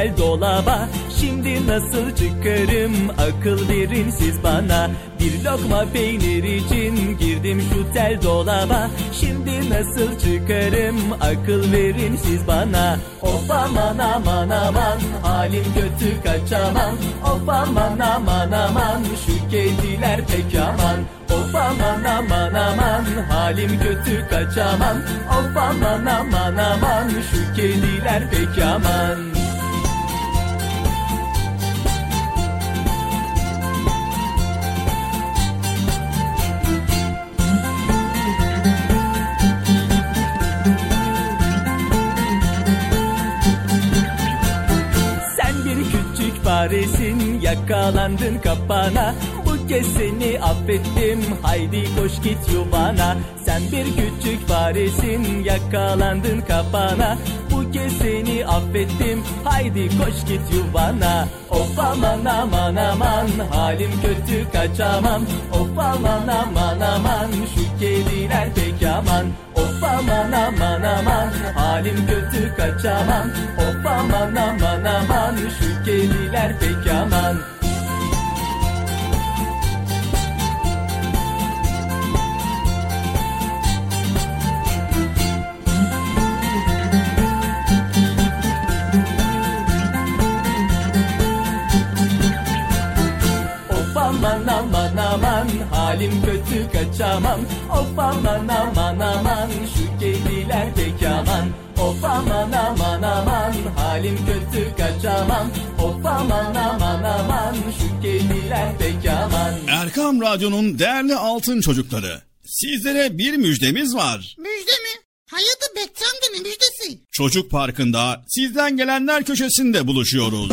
tel 0.00 0.16
dolaba. 0.16 0.88
Şimdi 1.20 1.66
nasıl 1.66 2.16
çıkarım? 2.16 2.92
Akıl 3.10 3.68
verin 3.68 4.10
siz 4.10 4.42
bana. 4.42 4.90
Bir 5.20 5.44
lokma 5.44 5.84
peynir 5.92 6.44
için 6.44 7.18
girdim 7.18 7.62
şu 7.72 7.92
tel 7.92 8.22
dolaba. 8.22 8.90
Şimdi 9.12 9.70
nasıl 9.70 10.18
çıkarım? 10.18 10.96
Akıl 11.20 11.72
verin 11.72 12.16
siz 12.16 12.46
bana. 12.46 12.96
Of 13.22 13.50
aman 13.50 13.98
aman 13.98 14.50
aman. 14.50 14.98
Halim 15.22 15.64
kötü 15.74 16.22
kaçamam 16.24 16.94
Of 17.24 17.48
aman 17.48 17.98
aman 17.98 18.52
aman. 18.52 19.04
Şu 19.26 19.50
kediler 19.50 20.20
pek 20.26 20.60
aman. 20.60 20.98
Of 21.30 21.54
aman 21.54 22.04
aman 22.04 22.54
aman. 22.54 23.04
Halim 23.30 23.80
kötü 23.80 24.28
kaçamam 24.30 24.96
Of 25.28 25.56
aman 25.56 26.06
aman 26.06 26.56
aman. 26.56 27.08
Şu 27.08 27.54
kediler 27.56 28.30
pek 28.30 28.64
aman 28.64 29.39
küçük 46.60 46.90
faresin 46.90 47.40
yakalandın 47.40 48.38
kapana. 48.38 49.14
Bu 49.46 49.66
kez 49.68 49.86
seni 49.86 50.40
affettim 50.40 51.20
haydi 51.42 51.84
koş 51.96 52.22
git 52.22 52.38
yuvana. 52.52 53.16
Sen 53.44 53.62
bir 53.72 53.84
küçük 53.84 54.48
faresin 54.48 55.44
yakalandın 55.44 56.40
kapana 56.40 57.18
Kez 57.72 57.92
seni 57.98 58.46
affettim. 58.46 59.22
Haydi 59.44 59.88
koş 59.88 60.24
git 60.28 60.40
yuvana. 60.54 61.28
Of 61.50 61.78
aman 61.78 62.24
aman 62.24 62.76
aman 62.76 63.28
halim 63.50 63.90
kötü 64.02 64.52
kaçamam. 64.52 65.22
Of 65.52 65.78
aman 65.78 66.28
aman 66.28 66.80
aman 66.80 67.30
şu 67.54 67.80
kediler 67.80 68.48
pek 68.54 68.88
aman. 68.88 69.26
Of 69.54 69.84
aman 69.84 70.32
aman 70.32 70.82
aman 70.82 71.28
halim 71.54 72.06
kötü 72.06 72.56
kaçamam. 72.56 73.26
Of 73.58 73.86
aman 73.86 74.36
aman 74.36 74.84
aman 74.84 75.36
şu 75.36 75.84
kediler 75.84 76.58
pek 76.60 76.92
aman 76.94 77.59
halim 96.00 96.22
kötü 96.24 96.72
kaçamam 96.72 97.40
Of 97.70 97.98
aman 97.98 98.48
aman 98.48 99.00
aman 99.00 99.50
şu 99.50 99.98
kediler 100.00 100.74
pek 100.74 101.08
aman 101.08 101.48
Of 101.80 102.04
aman 102.04 102.52
aman 102.52 103.02
aman 103.02 103.52
halim 103.76 104.16
kötü 104.16 104.76
kaçamam 104.76 105.50
Of 105.82 106.06
aman 106.06 106.54
aman 106.54 107.02
aman 107.02 107.54
şu 107.54 108.02
kediler 108.02 108.78
pek 108.78 109.12
aman 109.12 109.54
Erkam 109.68 110.20
Radyo'nun 110.20 110.78
değerli 110.78 111.14
altın 111.14 111.60
çocukları. 111.60 112.22
Sizlere 112.46 113.18
bir 113.18 113.36
müjdemiz 113.36 113.94
var. 113.94 114.36
Müjde 114.38 114.70
mi? 114.70 115.00
Hayatı 115.30 115.76
Bekçam'da 115.76 116.26
ne 116.32 116.38
müjdesi? 116.38 117.00
Çocuk 117.12 117.50
Parkı'nda 117.50 118.24
sizden 118.28 118.76
gelenler 118.76 119.24
köşesinde 119.24 119.86
buluşuyoruz. 119.86 120.52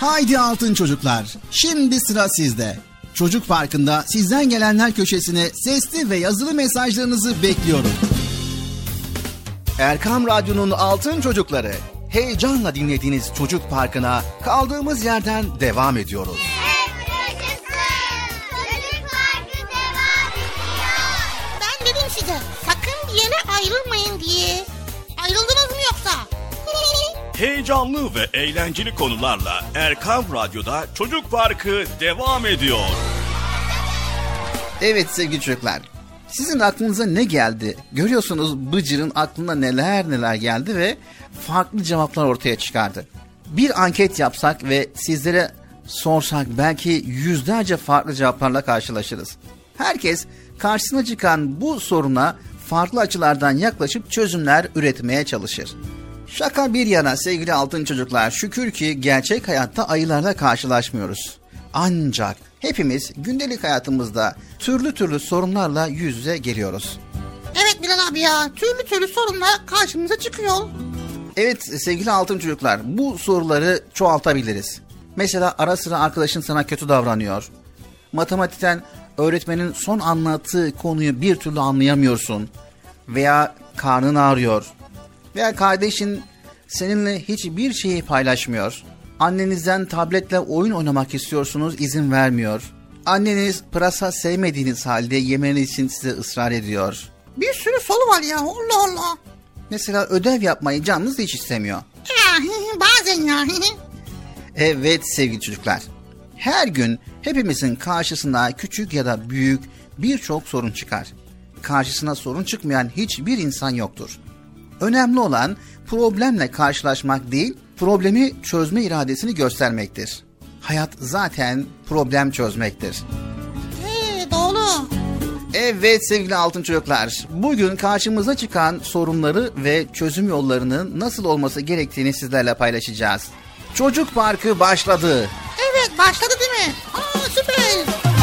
Haydi 0.00 0.38
altın 0.38 0.74
çocuklar. 0.74 1.34
Şimdi 1.50 2.00
sıra 2.00 2.28
sizde. 2.28 2.78
Çocuk 3.14 3.48
Parkı'nda 3.48 4.04
sizden 4.06 4.48
gelenler 4.48 4.92
köşesine 4.92 5.50
sesli 5.64 6.10
ve 6.10 6.16
yazılı 6.16 6.54
mesajlarınızı 6.54 7.42
bekliyorum. 7.42 7.90
Erkam 9.78 10.26
Radyo'nun 10.26 10.70
altın 10.70 11.20
çocukları. 11.20 11.72
Heyecanla 12.08 12.74
dinlediğiniz 12.74 13.30
Çocuk 13.38 13.70
Parkı'na 13.70 14.22
kaldığımız 14.44 15.04
yerden 15.04 15.60
devam 15.60 15.96
ediyoruz. 15.96 16.38
Heyecanlı 27.38 28.14
ve 28.14 28.38
eğlenceli 28.40 28.94
konularla 28.94 29.64
Erkam 29.74 30.24
Radyo'da 30.34 30.84
Çocuk 30.94 31.30
Parkı 31.30 31.84
devam 32.00 32.46
ediyor. 32.46 32.78
Evet 34.80 35.06
sevgili 35.10 35.40
çocuklar. 35.40 35.80
Sizin 36.28 36.58
aklınıza 36.58 37.06
ne 37.06 37.24
geldi? 37.24 37.76
Görüyorsunuz 37.92 38.56
Bıcır'ın 38.56 39.12
aklına 39.14 39.54
neler 39.54 40.10
neler 40.10 40.34
geldi 40.34 40.76
ve 40.76 40.96
farklı 41.46 41.82
cevaplar 41.82 42.24
ortaya 42.24 42.56
çıkardı. 42.56 43.06
Bir 43.46 43.82
anket 43.82 44.18
yapsak 44.18 44.64
ve 44.64 44.88
sizlere 44.94 45.50
sorsak 45.86 46.46
belki 46.58 46.90
yüzlerce 47.06 47.76
farklı 47.76 48.14
cevaplarla 48.14 48.62
karşılaşırız. 48.62 49.36
Herkes 49.76 50.26
karşısına 50.58 51.04
çıkan 51.04 51.60
bu 51.60 51.80
soruna 51.80 52.36
farklı 52.66 53.00
açılardan 53.00 53.56
yaklaşıp 53.56 54.10
çözümler 54.10 54.68
üretmeye 54.74 55.24
çalışır. 55.24 55.70
Şaka 56.28 56.74
bir 56.74 56.86
yana 56.86 57.16
sevgili 57.16 57.52
altın 57.52 57.84
çocuklar 57.84 58.30
şükür 58.30 58.70
ki 58.70 59.00
gerçek 59.00 59.48
hayatta 59.48 59.88
ayılarla 59.88 60.36
karşılaşmıyoruz. 60.36 61.38
Ancak 61.74 62.36
hepimiz 62.60 63.12
gündelik 63.16 63.64
hayatımızda 63.64 64.36
türlü 64.58 64.94
türlü 64.94 65.20
sorunlarla 65.20 65.86
yüz 65.86 66.16
yüze 66.16 66.38
geliyoruz. 66.38 66.98
Evet 67.54 67.82
Bilal 67.82 68.08
abi 68.10 68.20
ya 68.20 68.50
türlü 68.56 68.86
türlü 68.86 69.08
sorunlar 69.08 69.66
karşımıza 69.66 70.18
çıkıyor. 70.18 70.56
Evet 71.36 71.64
sevgili 71.82 72.10
altın 72.10 72.38
çocuklar 72.38 72.80
bu 72.84 73.18
soruları 73.18 73.82
çoğaltabiliriz. 73.94 74.80
Mesela 75.16 75.54
ara 75.58 75.76
sıra 75.76 75.98
arkadaşın 75.98 76.40
sana 76.40 76.66
kötü 76.66 76.88
davranıyor. 76.88 77.48
Matematikten 78.12 78.82
öğretmenin 79.18 79.72
son 79.72 79.98
anlattığı 79.98 80.72
konuyu 80.76 81.20
bir 81.20 81.36
türlü 81.36 81.60
anlayamıyorsun. 81.60 82.48
Veya 83.08 83.54
karnın 83.76 84.14
ağrıyor. 84.14 84.66
Veya 85.38 85.56
kardeşin 85.56 86.22
seninle 86.68 87.20
hiçbir 87.20 87.72
şeyi 87.72 88.02
paylaşmıyor. 88.02 88.82
Annenizden 89.20 89.86
tabletle 89.86 90.38
oyun 90.38 90.72
oynamak 90.72 91.14
istiyorsunuz 91.14 91.80
izin 91.80 92.12
vermiyor. 92.12 92.62
Anneniz 93.06 93.62
pırasa 93.72 94.12
sevmediğiniz 94.12 94.86
halde 94.86 95.16
yemeniz 95.16 95.70
için 95.70 95.88
size 95.88 96.10
ısrar 96.10 96.52
ediyor. 96.52 97.08
Bir 97.36 97.52
sürü 97.52 97.80
soru 97.80 98.08
var 98.08 98.22
ya 98.22 98.38
Allah 98.38 98.84
Allah. 98.84 99.16
Mesela 99.70 100.06
ödev 100.06 100.42
yapmayı 100.42 100.84
canınız 100.84 101.18
hiç 101.18 101.34
istemiyor. 101.34 101.82
Bazen 102.80 103.22
ya. 103.22 103.44
Evet 104.56 105.02
sevgili 105.14 105.40
çocuklar. 105.40 105.82
Her 106.36 106.68
gün 106.68 106.98
hepimizin 107.22 107.76
karşısına 107.76 108.52
küçük 108.52 108.92
ya 108.92 109.06
da 109.06 109.30
büyük 109.30 109.60
birçok 109.98 110.48
sorun 110.48 110.70
çıkar. 110.70 111.08
Karşısına 111.62 112.14
sorun 112.14 112.44
çıkmayan 112.44 112.90
hiçbir 112.96 113.38
insan 113.38 113.70
yoktur. 113.70 114.18
Önemli 114.80 115.20
olan 115.20 115.56
problemle 115.86 116.50
karşılaşmak 116.50 117.32
değil, 117.32 117.54
problemi 117.76 118.42
çözme 118.42 118.82
iradesini 118.82 119.34
göstermektir. 119.34 120.22
Hayat 120.60 120.90
zaten 120.98 121.64
problem 121.88 122.30
çözmektir. 122.30 122.96
He 123.84 124.30
doğru. 124.30 124.88
Evet 125.54 126.08
sevgili 126.08 126.36
altın 126.36 126.62
çocuklar, 126.62 127.26
bugün 127.30 127.76
karşımıza 127.76 128.34
çıkan 128.34 128.80
sorunları 128.82 129.50
ve 129.56 129.86
çözüm 129.92 130.28
yollarının 130.28 131.00
nasıl 131.00 131.24
olması 131.24 131.60
gerektiğini 131.60 132.12
sizlerle 132.12 132.54
paylaşacağız. 132.54 133.28
Çocuk 133.74 134.14
Parkı 134.14 134.60
başladı. 134.60 135.28
Evet 135.72 135.98
başladı 135.98 136.34
değil 136.40 136.68
mi? 136.68 136.74
Aa 136.94 137.18
süper. 137.18 138.17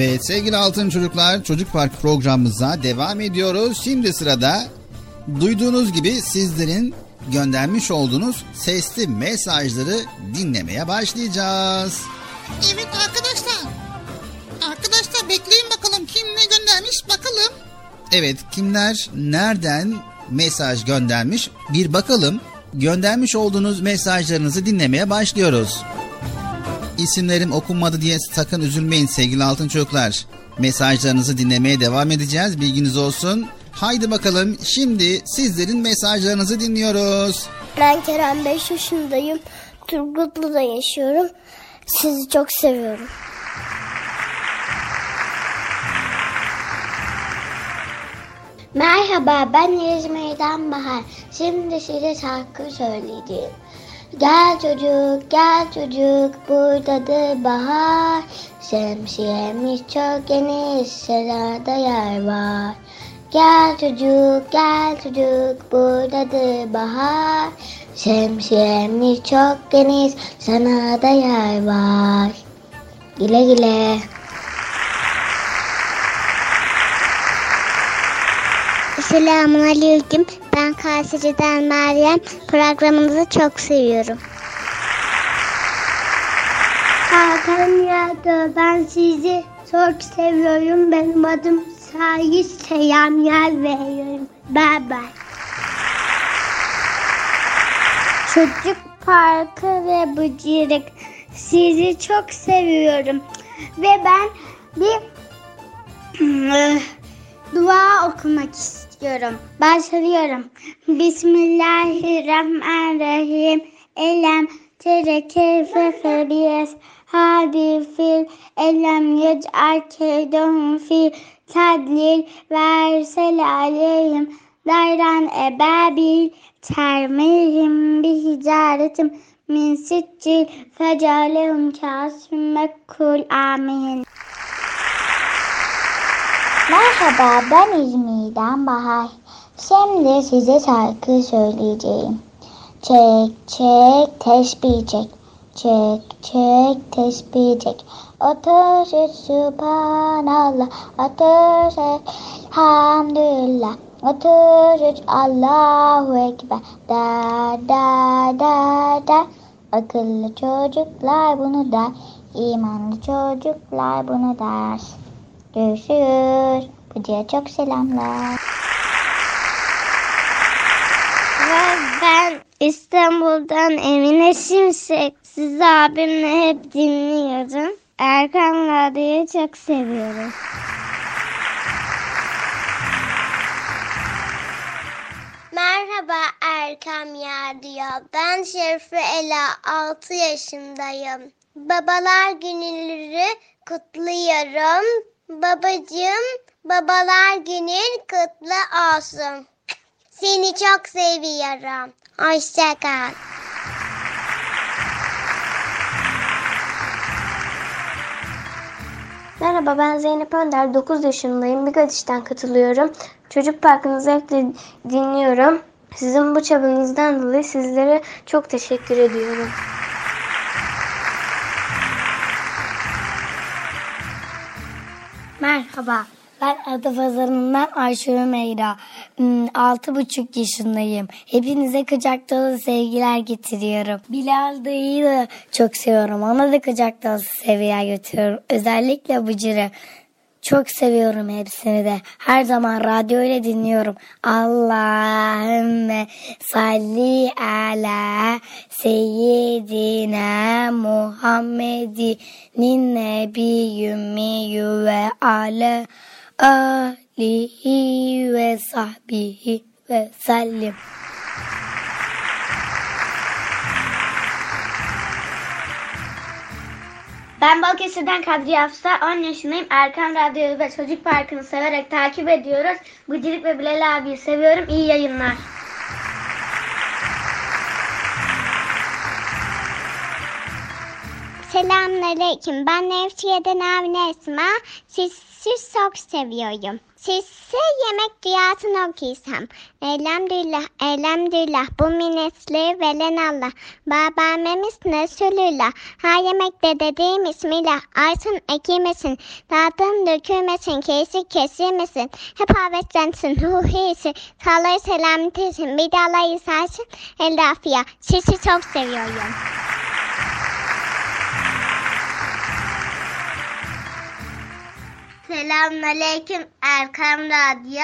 Evet 0.00 0.26
sevgili 0.26 0.56
altın 0.56 0.90
çocuklar 0.90 1.44
Çocuk 1.44 1.72
Park 1.72 2.02
programımıza 2.02 2.82
devam 2.82 3.20
ediyoruz. 3.20 3.80
Şimdi 3.84 4.12
sırada 4.12 4.64
duyduğunuz 5.40 5.92
gibi 5.92 6.22
sizlerin 6.22 6.94
göndermiş 7.32 7.90
olduğunuz 7.90 8.44
sesli 8.54 9.06
mesajları 9.06 9.96
dinlemeye 10.34 10.88
başlayacağız. 10.88 12.02
Evet 12.74 12.88
arkadaşlar. 13.06 13.72
Arkadaşlar 14.70 15.28
bekleyin 15.28 15.66
bakalım 15.76 16.06
kim 16.06 16.26
ne 16.26 16.56
göndermiş 16.56 16.96
bakalım. 17.08 17.52
Evet 18.12 18.36
kimler 18.52 19.10
nereden 19.14 19.94
mesaj 20.30 20.84
göndermiş 20.84 21.50
bir 21.72 21.92
bakalım. 21.92 22.40
Göndermiş 22.74 23.36
olduğunuz 23.36 23.80
mesajlarınızı 23.80 24.66
dinlemeye 24.66 25.10
başlıyoruz. 25.10 25.82
İsimlerim 26.98 27.52
okunmadı 27.52 28.00
diye 28.00 28.16
sakın 28.32 28.60
üzülmeyin 28.60 29.06
sevgili 29.06 29.44
altın 29.44 29.68
çocuklar. 29.68 30.26
Mesajlarınızı 30.58 31.38
dinlemeye 31.38 31.80
devam 31.80 32.10
edeceğiz 32.10 32.60
bilginiz 32.60 32.96
olsun. 32.96 33.46
Haydi 33.72 34.10
bakalım 34.10 34.56
şimdi 34.64 35.22
sizlerin 35.26 35.78
mesajlarınızı 35.78 36.60
dinliyoruz. 36.60 37.46
Ben 37.80 38.02
Kerem 38.02 38.44
5 38.44 38.70
yaşındayım. 38.70 39.38
Turgutlu'da 39.86 40.60
yaşıyorum. 40.60 41.30
Sizi 41.86 42.28
çok 42.28 42.52
seviyorum. 42.52 43.06
Merhaba 48.74 49.48
ben 49.52 49.72
İzmir'den 49.72 50.72
Bahar. 50.72 51.02
Şimdi 51.32 51.80
size 51.80 52.14
şarkı 52.14 52.62
söyleyeceğim. 52.62 53.50
Gel 54.20 54.58
çocuk 54.58 55.30
gel 55.30 55.72
çocuk 55.74 56.48
buradadır 56.48 57.44
bahar. 57.44 58.22
Şemsiyemiz 58.60 59.80
çok 59.80 60.28
geniş 60.28 60.88
sırada 60.88 61.70
yer 61.70 62.26
var. 62.26 62.74
Gel 63.30 63.76
çocuk 63.76 64.52
gel 64.52 64.96
çocuk 65.02 65.72
buradadır 65.72 66.74
bahar. 66.74 67.48
Şemsiyemiz 67.96 69.22
çok 69.22 69.58
geniş 69.70 70.12
sana 70.38 71.02
da 71.02 71.08
yer 71.08 71.66
var. 71.66 72.30
Güle 73.18 73.44
güle. 73.44 73.98
Selamun 79.08 79.60
Aleyküm. 79.60 80.26
Ben 80.56 80.72
Kayseri'den 80.72 81.62
Meryem. 81.62 82.18
Programınızı 82.48 83.26
çok 83.30 83.60
seviyorum. 83.60 84.18
Hakan 87.10 87.68
Yağdı. 87.68 88.56
Ben 88.56 88.84
sizi 88.84 89.44
çok 89.70 90.02
seviyorum. 90.02 90.92
Benim 90.92 91.24
adım 91.24 91.64
Sayı 91.92 92.44
Selam 92.44 93.24
yer 93.24 93.62
veriyorum. 93.62 94.28
Bye 94.48 94.90
bye. 94.90 94.98
Çocuk 98.34 98.76
Parkı 99.06 99.66
ve 99.66 100.16
Bıcırık. 100.16 100.88
Sizi 101.34 101.98
çok 101.98 102.30
seviyorum. 102.30 103.22
Ve 103.78 104.00
ben 104.04 104.28
bir 104.76 105.00
dua 107.54 108.08
okumak 108.08 108.54
istiyorum. 108.54 108.87
Başlıyorum. 109.60 110.44
Bismillahirrahmanirrahim. 110.88 113.62
Elem 113.96 114.48
tere 114.78 115.28
keyfe 115.28 115.92
febiyes. 116.02 116.70
Hadi 117.06 117.84
fil 117.96 118.24
elem 118.56 119.16
yec'al 119.16 119.80
keydon 119.98 120.78
fi 120.78 121.12
tadlil 121.52 122.22
versel 122.50 123.38
aleyhim 123.38 124.30
dayran 124.66 125.24
ebabil 125.24 126.30
termihim 126.62 128.02
bi 128.02 128.08
hicaretim 128.08 129.12
min 129.48 129.74
siccil 129.74 130.46
fecalehum 130.78 131.70
kasim 131.70 132.52
mekkul 132.52 133.22
amin. 133.30 134.04
Merhaba 136.70 137.44
ben 137.50 137.80
İzmir'den 137.80 138.66
Bahar. 138.66 139.08
Şimdi 139.56 140.22
size 140.22 140.60
şarkı 140.60 141.22
söyleyeceğim. 141.22 142.22
Çek 142.82 143.48
çek 143.48 144.20
tesbih 144.20 144.86
çek. 144.86 145.10
Çek 145.54 146.22
çek 146.22 146.92
tesbih 146.92 147.60
çek. 147.60 147.84
Ateş 148.20 148.94
et 148.94 149.14
subhanallah. 149.14 150.68
Ateş 150.98 151.78
et 151.78 152.02
hamdülillah. 152.50 153.74
Ateş 154.02 154.82
et 154.82 155.02
Allahu 155.06 156.18
Ekber. 156.18 156.58
Da 156.88 157.58
da 157.68 158.38
da 158.38 159.06
da. 159.08 159.26
Akıllı 159.72 160.34
çocuklar 160.34 161.38
bunu 161.38 161.72
der. 161.72 161.90
İmanlı 162.34 163.00
çocuklar 163.00 164.08
bunu 164.08 164.38
der. 164.38 165.07
Görüşürüz. 165.58 166.70
Bıcıya 166.94 167.26
çok 167.26 167.50
selamlar. 167.50 168.40
Ve 171.48 171.76
ben 172.02 172.40
İstanbul'dan 172.60 173.72
Emine 173.72 174.34
Şimşek. 174.34 175.14
Sizi 175.22 175.64
abimle 175.64 176.48
hep 176.48 176.72
dinliyorum. 176.74 177.76
Erkan 177.98 178.68
Radyo'yu 178.68 179.26
çok 179.26 179.56
seviyorum. 179.56 180.32
Merhaba 185.52 186.20
Erkam 186.42 187.08
Radyo. 187.08 188.06
Ben 188.14 188.42
Şerife 188.42 189.00
Ela 189.20 189.46
6 189.90 190.14
yaşındayım. 190.14 191.32
Babalar 191.56 192.32
günleri 192.32 193.26
kutluyorum. 193.68 195.08
Babacığım 195.28 196.26
babalar 196.64 197.36
günün 197.46 197.98
kutlu 197.98 198.78
olsun. 198.96 199.46
Seni 200.10 200.54
çok 200.54 200.88
seviyorum. 200.88 201.92
Hoşça 202.18 202.74
kal. 202.80 203.10
Merhaba 209.40 209.78
ben 209.78 209.98
Zeynep 209.98 210.34
Önder. 210.34 210.74
9 210.74 211.04
yaşındayım. 211.04 211.66
Bigadiş'ten 211.66 212.24
katılıyorum. 212.24 212.92
Çocuk 213.30 213.62
Parkı'nı 213.62 214.00
zevkle 214.00 214.44
dinliyorum. 214.90 215.62
Sizin 215.96 216.34
bu 216.34 216.42
çabanızdan 216.42 217.22
dolayı 217.22 217.44
sizlere 217.44 218.02
çok 218.26 218.50
teşekkür 218.50 218.96
ediyorum. 218.96 219.48
Merhaba. 225.40 226.06
Ben 226.42 226.56
Adapazarı'ndan 226.66 227.68
Ayşe 227.74 228.12
Ümeyra. 228.12 228.76
Hmm, 229.16 229.46
Altı 229.54 229.94
buçuk 229.94 230.36
yaşındayım. 230.36 231.08
Hepinize 231.26 231.84
kucak 231.84 232.30
dolu 232.30 232.58
sevgiler 232.58 233.18
getiriyorum. 233.18 234.00
Bilal 234.08 234.64
dayıyı 234.64 235.04
da 235.04 235.28
çok 235.52 235.76
seviyorum. 235.76 236.22
Ona 236.22 236.52
da 236.52 236.60
kucak 236.60 237.04
dolu 237.04 237.18
sevgiler 237.18 237.84
götürüyorum. 237.96 238.38
Özellikle 238.50 239.26
Bıcır'ı. 239.26 239.70
Çok 240.48 240.70
seviyorum 240.70 241.28
hepsini 241.28 241.84
de. 241.84 242.00
Her 242.18 242.42
zaman 242.42 242.84
radyo 242.84 243.22
ile 243.22 243.44
dinliyorum. 243.44 243.96
Allahümme 244.22 246.06
salli 246.40 247.32
ala 247.40 248.40
seyyidina 248.70 250.22
Muhammedin 250.72 252.18
nebiyyümmiyyü 252.94 254.84
ve 254.84 255.10
ala 255.20 255.86
alihi 256.38 258.34
ve 258.34 258.58
sahbihi 258.58 259.64
ve 259.90 260.10
sellim. 260.18 260.74
Ben 267.40 267.62
Balıkesir'den 267.62 268.22
Kadriye 268.22 268.60
Hafsa, 268.60 268.98
10 269.02 269.22
yaşındayım. 269.22 269.66
Erkan 269.70 270.14
Radyo'yu 270.14 270.58
ve 270.58 270.70
Çocuk 270.70 271.04
Parkı'nı 271.04 271.44
severek 271.44 271.90
takip 271.90 272.28
ediyoruz. 272.28 272.78
Bıcırık 273.08 273.44
ve 273.44 273.58
Bilal 273.58 273.96
abiyi 273.96 274.16
seviyorum. 274.16 274.64
İyi 274.68 274.86
yayınlar. 274.86 275.32
Selamünaleyküm. 281.52 282.66
Ben 282.66 282.90
Nevşehir'den 282.90 283.60
Avni 283.60 284.10
Esma. 284.10 284.48
Siz, 284.88 285.12
siz 285.12 285.72
çok 285.72 285.98
seviyorum. 285.98 286.80
Sizse 286.98 287.58
yemek 287.86 288.24
dünyasını 288.24 288.90
okuysam. 288.90 289.44
Elhamdülillah, 289.82 290.62
elhamdülillah 290.82 291.66
bu 291.80 291.86
minnetleri 291.86 292.80
veren 292.80 293.16
Allah. 293.16 293.50
Babamemiz 293.86 294.78
Resulullah. 294.86 295.72
Ha 296.02 296.08
yemekte 296.08 296.80
dediğim 296.80 297.24
ismiyle 297.24 297.70
artsın 297.96 298.40
ekilmesin. 298.54 299.18
Dağıtın 299.50 300.06
dökülmesin, 300.06 300.80
kesik 300.80 301.30
kesilmesin. 301.30 302.10
Hep 302.38 302.58
havetlensin, 302.58 303.36
ruhiyesi. 303.40 304.14
Sağlığı 304.44 304.80
selametesin, 304.80 305.78
bir 305.78 305.92
de 305.92 305.98
Allah 305.98 306.34
isarsın. 306.34 306.86
El 307.20 307.50
afiyet. 307.50 307.86
Sizi 308.00 308.42
çok 308.42 308.64
seviyorum. 308.64 309.32
Selamünaleyküm 315.28 316.42
Erkam 316.62 317.20
Radyo. 317.20 317.82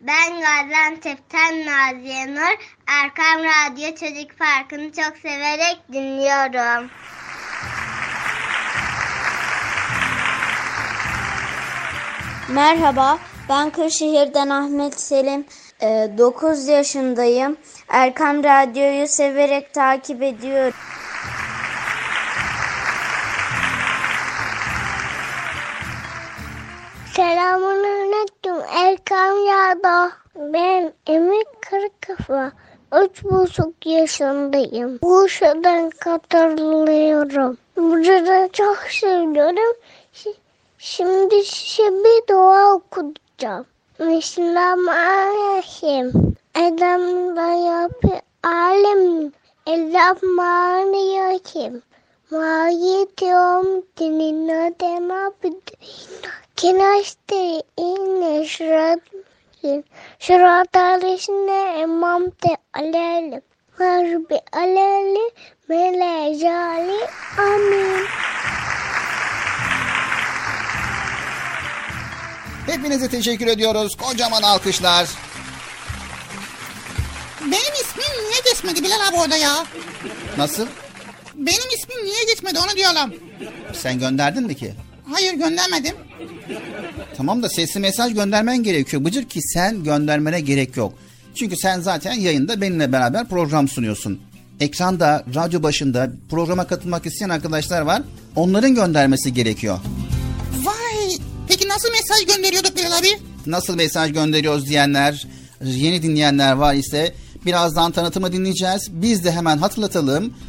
Ben 0.00 0.40
Gaziantep'ten 0.40 1.66
Naziye 1.66 2.34
Nur. 2.34 2.58
Erkam 2.86 3.44
Radyo 3.44 3.88
Çocuk 3.88 4.38
Parkı'nı 4.38 4.92
çok 4.92 5.16
severek 5.22 5.78
dinliyorum. 5.92 6.90
Merhaba, 12.48 13.18
ben 13.48 13.70
Kırşehir'den 13.70 14.48
Ahmet 14.48 15.00
Selim. 15.00 15.46
9 15.80 16.68
yaşındayım. 16.68 17.56
Erkam 17.88 18.44
Radyo'yu 18.44 19.08
severek 19.08 19.74
takip 19.74 20.22
ediyorum. 20.22 20.74
Selamun 27.18 27.82
aleyküm 27.84 28.60
Erkam 28.74 29.36
Radyo. 29.36 30.10
Ben 30.36 30.92
Emir 31.06 31.44
Kırkafa. 31.60 32.52
Üç 33.02 33.24
buçuk 33.24 33.86
yaşındayım. 33.86 34.98
Bursa'dan 35.02 35.90
katılıyorum. 35.90 37.58
Burada 37.76 38.48
çok 38.52 38.76
seviyorum. 38.76 39.76
Şimdi 40.78 41.44
size 41.44 41.82
bir 41.82 42.28
dua 42.28 42.74
okuyacağım. 42.74 43.66
Bismillahirrahmanirrahim. 44.00 46.36
Edem 46.54 47.36
da 47.36 47.46
yapı 47.46 48.20
alem. 48.42 49.32
Elhamdülillahirrahmanirrahim. 49.66 51.82
Maliyet 52.30 53.22
yom 53.22 53.66
dinina 53.96 54.70
dema 54.80 55.30
bidina. 56.62 56.78
Kinaşte 56.92 57.62
inne 57.76 58.46
şurat 58.46 58.98
şurat 60.18 60.76
alişine 60.76 61.80
emam 61.80 62.30
te 62.30 62.56
alelim. 62.74 63.42
Harbi 63.78 64.40
aleli 64.52 65.30
melejali 65.68 67.06
amin. 67.38 68.06
Hepinize 72.66 73.08
teşekkür 73.08 73.46
ediyoruz. 73.46 73.96
Kocaman 73.96 74.42
alkışlar. 74.42 75.06
Benim 77.40 77.74
ismim 77.80 78.24
niye 78.24 78.40
geçmedi 78.44 78.82
Bilal 78.84 79.08
abi 79.08 79.16
orada 79.16 79.36
ya? 79.36 79.64
Nasıl? 80.38 80.66
Benim 81.34 81.70
ismim 81.74 82.04
niye 82.04 82.24
geçmedi 82.24 82.58
onu 82.58 82.76
diyorlar. 82.76 83.10
Sen 83.72 83.98
gönderdin 83.98 84.46
mi 84.46 84.56
ki? 84.56 84.74
Hayır 85.10 85.34
göndermedim. 85.34 85.94
Tamam 87.16 87.42
da 87.42 87.48
sesli 87.48 87.80
mesaj 87.80 88.14
göndermen 88.14 88.62
gerekiyor 88.62 89.04
Bıcır 89.04 89.24
ki 89.24 89.40
sen 89.42 89.84
göndermene 89.84 90.40
gerek 90.40 90.76
yok. 90.76 90.94
Çünkü 91.34 91.56
sen 91.56 91.80
zaten 91.80 92.12
yayında 92.12 92.60
benimle 92.60 92.92
beraber 92.92 93.28
program 93.28 93.68
sunuyorsun. 93.68 94.20
Ekranda, 94.60 95.24
radyo 95.34 95.62
başında 95.62 96.10
programa 96.30 96.66
katılmak 96.66 97.06
isteyen 97.06 97.28
arkadaşlar 97.28 97.80
var. 97.82 98.02
Onların 98.36 98.74
göndermesi 98.74 99.34
gerekiyor. 99.34 99.78
Vay 100.64 101.16
peki 101.48 101.68
nasıl 101.68 101.88
mesaj 101.90 102.36
gönderiyorduk 102.36 102.76
Bilal 102.76 102.98
abi? 102.98 103.08
Nasıl 103.46 103.76
mesaj 103.76 104.12
gönderiyoruz 104.12 104.66
diyenler, 104.66 105.26
yeni 105.62 106.02
dinleyenler 106.02 106.52
var 106.52 106.74
ise 106.74 107.14
birazdan 107.46 107.92
tanıtımı 107.92 108.32
dinleyeceğiz. 108.32 108.88
Biz 108.90 109.24
de 109.24 109.32
hemen 109.32 109.58
hatırlatalım. 109.58 110.34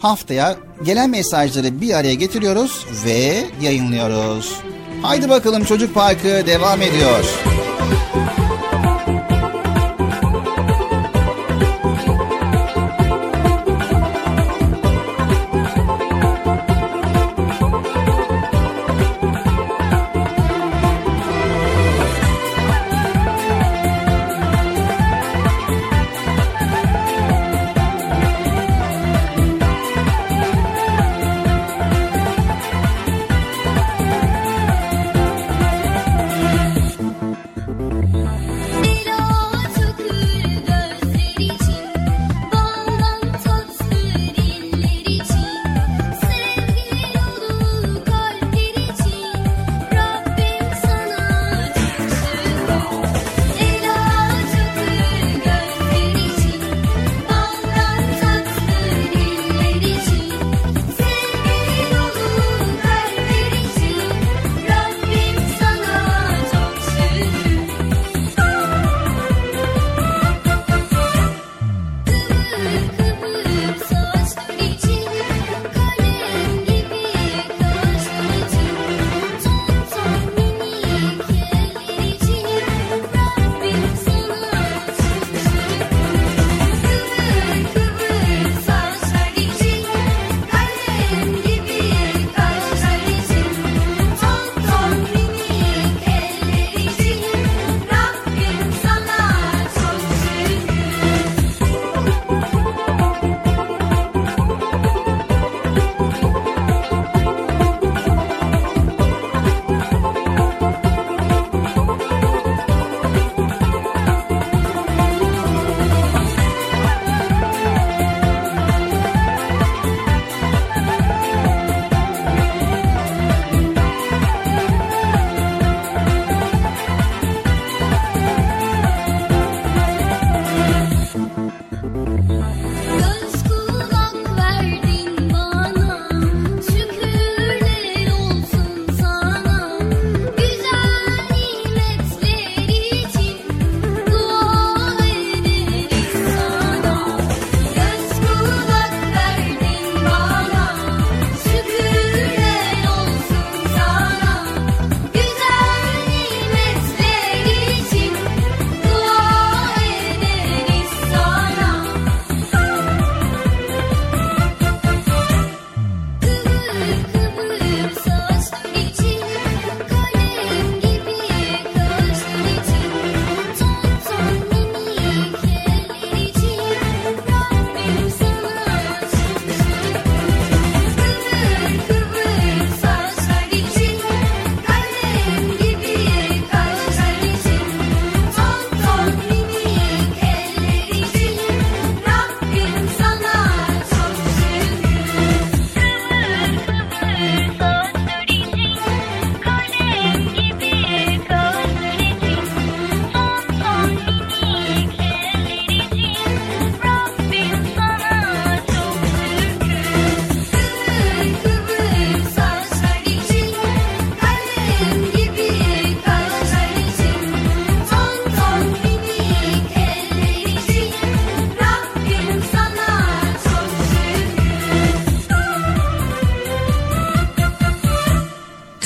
Haftaya 0.00 0.56
gelen 0.84 1.10
mesajları 1.10 1.80
bir 1.80 1.94
araya 1.94 2.14
getiriyoruz 2.14 2.86
ve 3.06 3.44
yayınlıyoruz. 3.62 4.60
Haydi 5.02 5.28
bakalım 5.28 5.64
Çocuk 5.64 5.94
Parkı 5.94 6.46
devam 6.46 6.82
ediyor. 6.82 7.24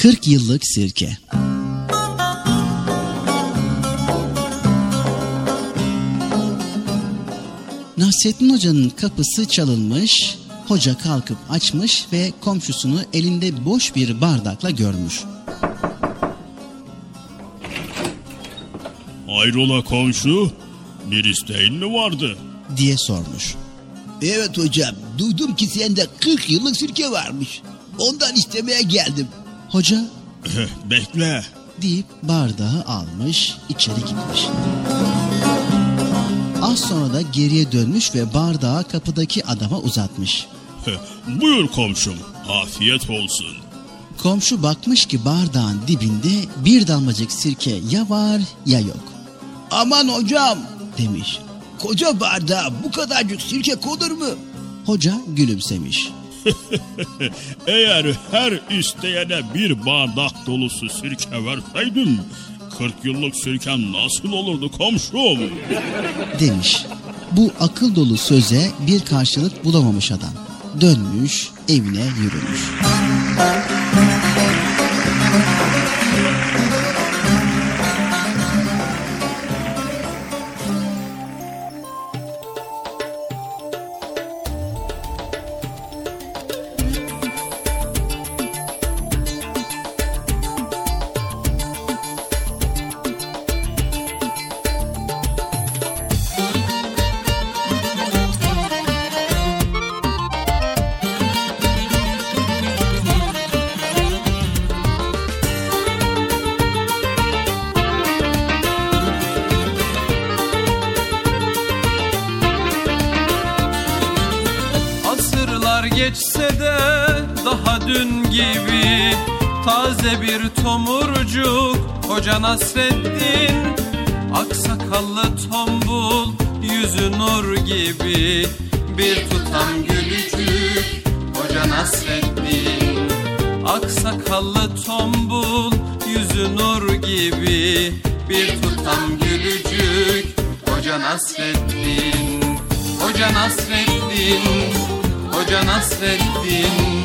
40 0.04 0.28
yıllık 0.28 0.66
sirke. 0.66 1.18
Nasrettin 7.96 8.52
Hoca'nın 8.52 8.88
kapısı 8.90 9.48
çalınmış, 9.48 10.38
hoca 10.68 10.98
kalkıp 10.98 11.36
açmış 11.50 12.06
ve 12.12 12.32
komşusunu 12.40 13.00
elinde 13.12 13.64
boş 13.64 13.94
bir 13.94 14.20
bardakla 14.20 14.70
görmüş. 14.70 15.20
Hayrola 19.26 19.84
komşu, 19.84 20.52
bir 21.10 21.24
isteğin 21.24 21.74
mi 21.74 21.94
vardı? 21.94 22.38
diye 22.76 22.96
sormuş. 22.96 23.54
Evet 24.22 24.58
hocam, 24.58 24.94
duydum 25.18 25.56
ki 25.56 25.66
sende 25.66 26.06
40 26.20 26.50
yıllık 26.50 26.76
sirke 26.76 27.10
varmış. 27.10 27.62
Ondan 27.98 28.34
istemeye 28.34 28.82
geldim. 28.82 29.28
Hoca 29.74 30.04
Bekle. 30.90 31.44
deyip 31.82 32.06
bardağı 32.22 32.84
almış, 32.86 33.54
içeri 33.68 34.00
gitmiş. 34.00 34.46
Az 36.62 36.78
sonra 36.80 37.12
da 37.12 37.20
geriye 37.20 37.72
dönmüş 37.72 38.14
ve 38.14 38.34
bardağı 38.34 38.88
kapıdaki 38.88 39.46
adama 39.46 39.78
uzatmış. 39.78 40.46
Buyur 41.40 41.68
komşum, 41.68 42.14
afiyet 42.48 43.10
olsun. 43.10 43.56
Komşu 44.22 44.62
bakmış 44.62 45.06
ki 45.06 45.24
bardağın 45.24 45.80
dibinde 45.86 46.48
bir 46.64 46.86
damlacık 46.86 47.32
sirke 47.32 47.80
ya 47.90 48.08
var 48.10 48.40
ya 48.66 48.80
yok. 48.80 49.04
Aman 49.70 50.08
hocam, 50.08 50.58
Demiş. 50.98 51.38
koca 51.78 52.20
bardağa 52.20 52.72
bu 52.84 52.90
kadarcık 52.90 53.42
sirke 53.42 53.74
konur 53.74 54.10
mu? 54.10 54.28
Hoca 54.86 55.14
gülümsemiş. 55.28 56.08
Eğer 57.66 58.06
her 58.30 58.78
isteyene 58.78 59.54
bir 59.54 59.86
bardak 59.86 60.46
dolusu 60.46 60.88
sirke 60.88 61.44
verseydim, 61.44 62.20
40 62.78 62.92
yıllık 63.04 63.36
sirken 63.36 63.92
nasıl 63.92 64.32
olurdu 64.32 64.70
komşum? 64.70 65.38
Demiş. 66.40 66.86
Bu 67.32 67.52
akıl 67.60 67.94
dolu 67.94 68.16
söze 68.16 68.70
bir 68.86 69.00
karşılık 69.00 69.64
bulamamış 69.64 70.12
adam. 70.12 70.32
Dönmüş 70.80 71.48
evine 71.68 72.04
yürümüş. 72.18 72.60
Nasreddin 122.54 123.76
Aksakallı 124.34 125.22
tombul 125.50 126.32
Yüzü 126.62 127.12
nur 127.18 127.56
gibi. 127.56 128.46
Bir 128.98 129.30
tutam 129.30 129.68
gülücük 129.88 131.04
Hoca 131.36 131.68
Nasreddin 131.68 133.10
Aksakallı 133.66 134.84
tombul 134.86 135.72
Yüzü 136.08 136.56
nur 136.56 136.94
gibi. 136.94 137.92
Bir 138.28 138.62
tutam 138.62 139.18
gülücük 139.20 140.36
Hoca 140.68 141.00
Nasreddin 141.00 142.58
Hoca 143.00 143.34
Nasreddin 143.34 144.42
Hoca 145.32 145.66
Nasreddin 145.66 147.04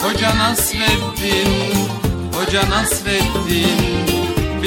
Hoca 0.00 0.38
Nasreddin 0.38 1.74
Hoca 2.32 2.70
Nasreddin 2.70 4.17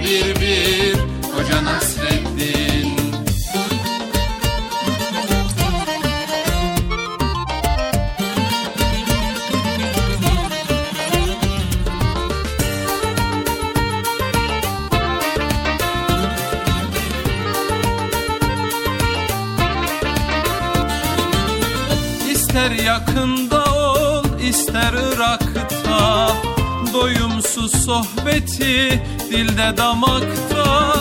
bir 0.00 0.40
bir 0.40 0.94
Hoca 1.32 1.64
Nasreddin 1.64 1.95
sohbeti 28.66 29.02
dilde 29.30 29.76
damakta. 29.76 30.94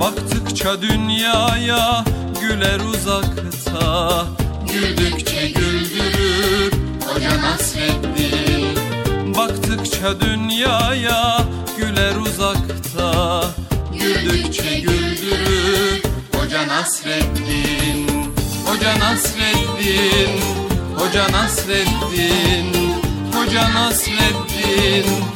Baktıkça 0.00 0.82
dünyaya 0.82 2.04
güler 2.40 2.80
uzakta. 2.80 4.26
Güldükçe 4.72 5.46
güldürür 5.48 6.72
Hoca 7.06 7.42
Nasreddin 7.42 8.76
Baktıkça 9.38 10.20
dünyaya 10.20 11.44
güler 11.78 12.16
uzakta. 12.16 13.44
Güldükçe 13.98 14.80
güldürür 14.80 16.02
Hoca 16.34 16.68
Nasreddin 16.68 18.06
Hoca 18.66 18.98
Nasreddin 18.98 20.40
Hoca 20.96 21.32
Nasreddin 21.32 22.72
Hoca 23.34 23.74
Nasreddin 23.74 25.35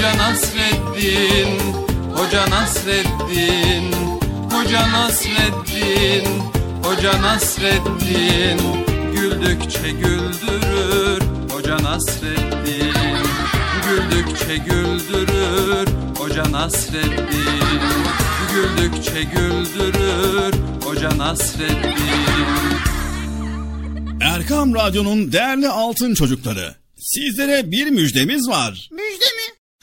Hoca 0.00 0.16
Nasreddin 0.16 1.60
Hoca 2.14 2.50
Nasreddin 2.50 3.92
Hoca 4.50 4.92
Nasreddin 4.92 6.24
Hoca 6.82 7.22
Nasreddin 7.22 8.60
Güldükçe 9.14 9.90
güldürür 9.90 11.22
Hoca 11.50 11.76
Nasreddin 11.82 12.94
Güldükçe 13.86 14.56
güldürür 14.56 15.88
Hoca 16.18 16.52
Nasreddin 16.52 17.80
Güldükçe 18.54 19.22
güldürür 19.22 20.54
Hoca 20.84 21.18
Nasreddin 21.18 21.94
Er 24.20 24.40
Erkam 24.40 24.74
Radyo'nun 24.74 25.32
değerli 25.32 25.68
altın 25.68 26.14
çocukları. 26.14 26.74
Sizlere 27.00 27.70
bir 27.70 27.90
müjdemiz 27.90 28.48
var. 28.48 28.88
Müjde? 28.92 29.19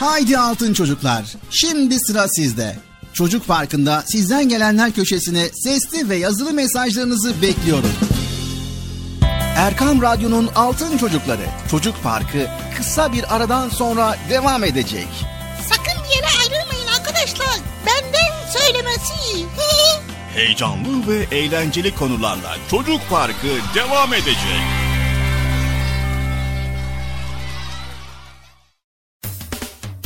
Haydi 0.00 0.38
altın 0.38 0.74
çocuklar. 0.74 1.24
Şimdi 1.50 1.98
sıra 2.00 2.28
sizde. 2.28 2.76
Çocuk 3.12 3.46
Parkı'nda 3.46 4.04
sizden 4.06 4.48
gelenler 4.48 4.92
köşesine 4.92 5.48
sesli 5.54 6.08
ve 6.08 6.16
yazılı 6.16 6.52
mesajlarınızı 6.52 7.42
bekliyorum. 7.42 7.92
Erkam 9.56 10.02
Radyo'nun 10.02 10.50
Altın 10.56 10.98
Çocukları 10.98 11.46
Çocuk 11.70 12.02
Parkı 12.02 12.46
kısa 12.76 13.12
bir 13.12 13.36
aradan 13.36 13.68
sonra 13.68 14.16
devam 14.30 14.64
edecek. 14.64 15.08
Sakın 15.68 16.02
bir 16.04 16.16
yere 16.16 16.26
ayrılmayın 16.40 16.86
arkadaşlar. 16.98 17.58
Benden 17.86 18.50
söylemesi. 18.58 19.46
Heyecanlı 20.34 21.08
ve 21.08 21.36
eğlenceli 21.36 21.94
konularla 21.94 22.56
Çocuk 22.70 23.00
Parkı 23.10 23.48
devam 23.74 24.14
edecek. 24.14 24.83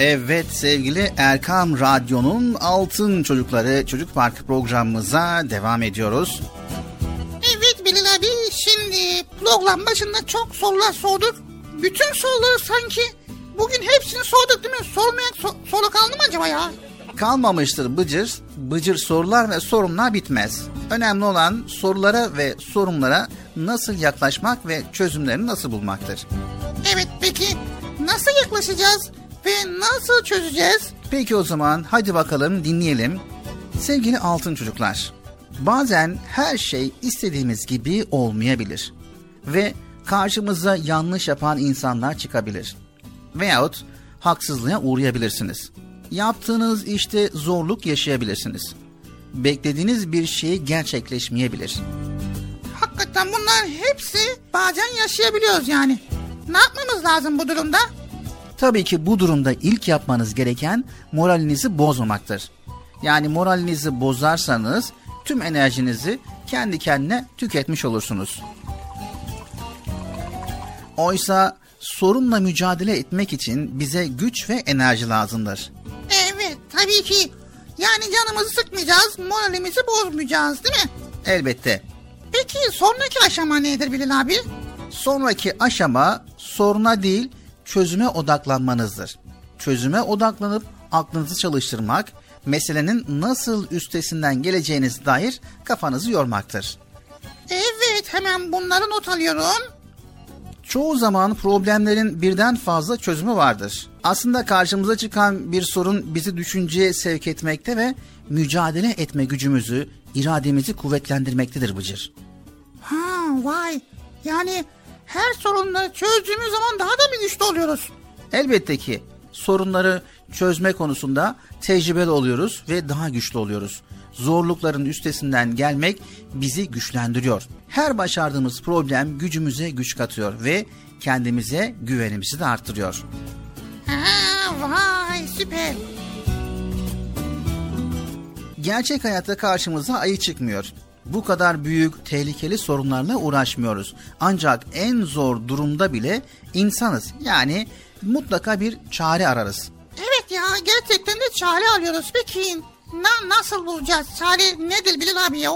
Evet 0.00 0.46
sevgili 0.50 1.12
Erkam 1.16 1.80
Radyo'nun 1.80 2.54
Altın 2.54 3.22
Çocukları 3.22 3.86
Çocuk 3.86 4.14
Parkı 4.14 4.46
programımıza 4.46 5.42
devam 5.50 5.82
ediyoruz. 5.82 6.40
Evet 7.56 7.84
Bilal 7.84 8.14
abi 8.18 8.26
şimdi 8.50 9.24
program 9.44 9.86
başında 9.86 10.26
çok 10.26 10.56
sorular 10.56 10.92
sorduk. 10.92 11.34
Bütün 11.82 12.12
soruları 12.12 12.58
sanki 12.58 13.00
bugün 13.58 13.82
hepsini 13.82 14.24
sorduk 14.24 14.64
değil 14.64 14.74
mi? 14.74 14.86
Sormayan 14.94 15.32
so- 15.42 15.70
soru 15.70 15.90
kaldı 15.90 16.16
mı 16.16 16.22
acaba 16.28 16.46
ya? 16.48 16.70
Kalmamıştır 17.16 17.96
Bıcır. 17.96 18.34
Bıcır 18.56 18.96
sorular 18.96 19.50
ve 19.50 19.60
sorunlar 19.60 20.14
bitmez. 20.14 20.62
Önemli 20.90 21.24
olan 21.24 21.64
sorulara 21.68 22.36
ve 22.36 22.54
sorunlara 22.72 23.28
nasıl 23.56 23.94
yaklaşmak 23.98 24.66
ve 24.68 24.82
çözümlerini 24.92 25.46
nasıl 25.46 25.72
bulmaktır. 25.72 26.26
Evet 26.94 27.08
peki 27.20 27.56
nasıl 28.00 28.30
yaklaşacağız 28.42 29.10
ve 29.46 29.78
nasıl 29.78 30.24
çözeceğiz? 30.24 30.90
Peki 31.10 31.36
o 31.36 31.42
zaman 31.42 31.82
hadi 31.82 32.14
bakalım 32.14 32.64
dinleyelim. 32.64 33.20
Sevgili 33.80 34.18
altın 34.18 34.54
çocuklar, 34.54 35.12
bazen 35.58 36.18
her 36.28 36.58
şey 36.58 36.92
istediğimiz 37.02 37.66
gibi 37.66 38.06
olmayabilir 38.10 38.92
ve 39.46 39.74
karşımıza 40.06 40.76
yanlış 40.76 41.28
yapan 41.28 41.58
insanlar 41.58 42.18
çıkabilir. 42.18 42.76
Veyahut 43.34 43.84
haksızlığa 44.20 44.80
uğrayabilirsiniz. 44.80 45.70
Yaptığınız 46.10 46.88
işte 46.88 47.30
zorluk 47.34 47.86
yaşayabilirsiniz. 47.86 48.74
Beklediğiniz 49.34 50.12
bir 50.12 50.26
şey 50.26 50.58
gerçekleşmeyebilir. 50.58 51.76
Hakikaten 52.80 53.28
bunların 53.28 53.68
hepsi 53.68 54.18
bazen 54.54 54.96
yaşayabiliyoruz 54.98 55.68
yani. 55.68 55.98
Ne 56.48 56.58
yapmamız 56.58 57.04
lazım 57.04 57.38
bu 57.38 57.48
durumda? 57.48 57.78
Tabii 58.56 58.84
ki 58.84 59.06
bu 59.06 59.18
durumda 59.18 59.52
ilk 59.52 59.88
yapmanız 59.88 60.34
gereken 60.34 60.84
moralinizi 61.12 61.78
bozmamaktır. 61.78 62.50
Yani 63.02 63.28
moralinizi 63.28 64.00
bozarsanız 64.00 64.92
tüm 65.24 65.42
enerjinizi 65.42 66.18
kendi 66.46 66.78
kendine 66.78 67.26
tüketmiş 67.36 67.84
olursunuz. 67.84 68.42
Oysa 70.96 71.56
sorunla 71.80 72.40
mücadele 72.40 72.98
etmek 72.98 73.32
için 73.32 73.80
bize 73.80 74.06
güç 74.06 74.50
ve 74.50 74.54
enerji 74.54 75.08
lazımdır. 75.08 75.72
Evet 76.28 76.58
tabii 76.72 77.02
ki. 77.02 77.32
Yani 77.78 78.04
canımızı 78.14 78.54
sıkmayacağız, 78.54 79.18
moralimizi 79.18 79.80
bozmayacağız 79.86 80.64
değil 80.64 80.74
mi? 80.84 80.90
Elbette 81.26 81.82
Peki 82.32 82.58
sonraki 82.72 83.20
aşama 83.26 83.58
nedir 83.58 83.92
Bilal 83.92 84.20
abi? 84.20 84.36
Sonraki 84.90 85.62
aşama 85.62 86.24
soruna 86.36 87.02
değil 87.02 87.30
çözüme 87.66 88.08
odaklanmanızdır. 88.08 89.18
Çözüme 89.58 90.02
odaklanıp 90.02 90.64
aklınızı 90.92 91.36
çalıştırmak, 91.36 92.12
meselenin 92.46 93.04
nasıl 93.08 93.66
üstesinden 93.70 94.42
geleceğiniz 94.42 95.04
dair 95.04 95.40
kafanızı 95.64 96.10
yormaktır. 96.10 96.78
Evet 97.50 98.04
hemen 98.06 98.52
bunları 98.52 98.90
not 98.90 99.08
alıyorum. 99.08 99.76
Çoğu 100.62 100.98
zaman 100.98 101.34
problemlerin 101.34 102.22
birden 102.22 102.56
fazla 102.56 102.96
çözümü 102.96 103.34
vardır. 103.34 103.86
Aslında 104.04 104.44
karşımıza 104.44 104.96
çıkan 104.96 105.52
bir 105.52 105.62
sorun 105.62 106.14
bizi 106.14 106.36
düşünceye 106.36 106.92
sevk 106.92 107.26
etmekte 107.26 107.76
ve 107.76 107.94
mücadele 108.28 108.90
etme 108.90 109.24
gücümüzü, 109.24 109.88
irademizi 110.14 110.76
kuvvetlendirmektedir 110.76 111.76
Bıcır. 111.76 112.12
Ha 112.80 112.96
vay 113.42 113.80
yani 114.24 114.64
her 115.06 115.32
sorunları 115.38 115.92
çözdüğümüz 115.92 116.50
zaman 116.50 116.78
daha 116.78 116.90
da 116.90 117.08
mı 117.16 117.22
güçlü 117.22 117.44
oluyoruz? 117.44 117.88
Elbette 118.32 118.76
ki 118.76 119.02
sorunları 119.32 120.02
çözme 120.32 120.72
konusunda 120.72 121.36
tecrübeli 121.60 122.10
oluyoruz 122.10 122.64
ve 122.68 122.88
daha 122.88 123.08
güçlü 123.08 123.38
oluyoruz. 123.38 123.82
Zorlukların 124.12 124.84
üstesinden 124.84 125.56
gelmek 125.56 126.02
bizi 126.34 126.70
güçlendiriyor. 126.70 127.42
Her 127.68 127.98
başardığımız 127.98 128.62
problem 128.62 129.18
gücümüze 129.18 129.70
güç 129.70 129.96
katıyor 129.96 130.44
ve 130.44 130.66
kendimize 131.00 131.74
güvenimizi 131.82 132.38
de 132.40 132.44
arttırıyor. 132.46 133.04
Ha 133.86 134.54
vay 134.60 135.26
süper. 135.38 135.74
Gerçek 138.60 139.04
hayatta 139.04 139.36
karşımıza 139.36 139.94
ayı 139.94 140.18
çıkmıyor. 140.18 140.72
Bu 141.12 141.24
kadar 141.24 141.64
büyük, 141.64 142.06
tehlikeli 142.06 142.58
sorunlarla 142.58 143.16
uğraşmıyoruz. 143.16 143.94
Ancak 144.20 144.66
en 144.74 145.02
zor 145.02 145.48
durumda 145.48 145.92
bile 145.92 146.22
insanız. 146.54 147.12
Yani 147.20 147.68
mutlaka 148.02 148.60
bir 148.60 148.78
çare 148.90 149.28
ararız. 149.28 149.70
Evet 149.98 150.30
ya 150.30 150.42
gerçekten 150.64 151.14
de 151.16 151.32
çare 151.34 151.64
arıyoruz. 151.76 152.10
Peki 152.14 152.58
na 152.92 153.36
nasıl 153.36 153.66
bulacağız? 153.66 154.06
Çare 154.18 154.68
nedir 154.68 155.00
Bilal 155.00 155.26
abi 155.26 155.38
ya? 155.38 155.52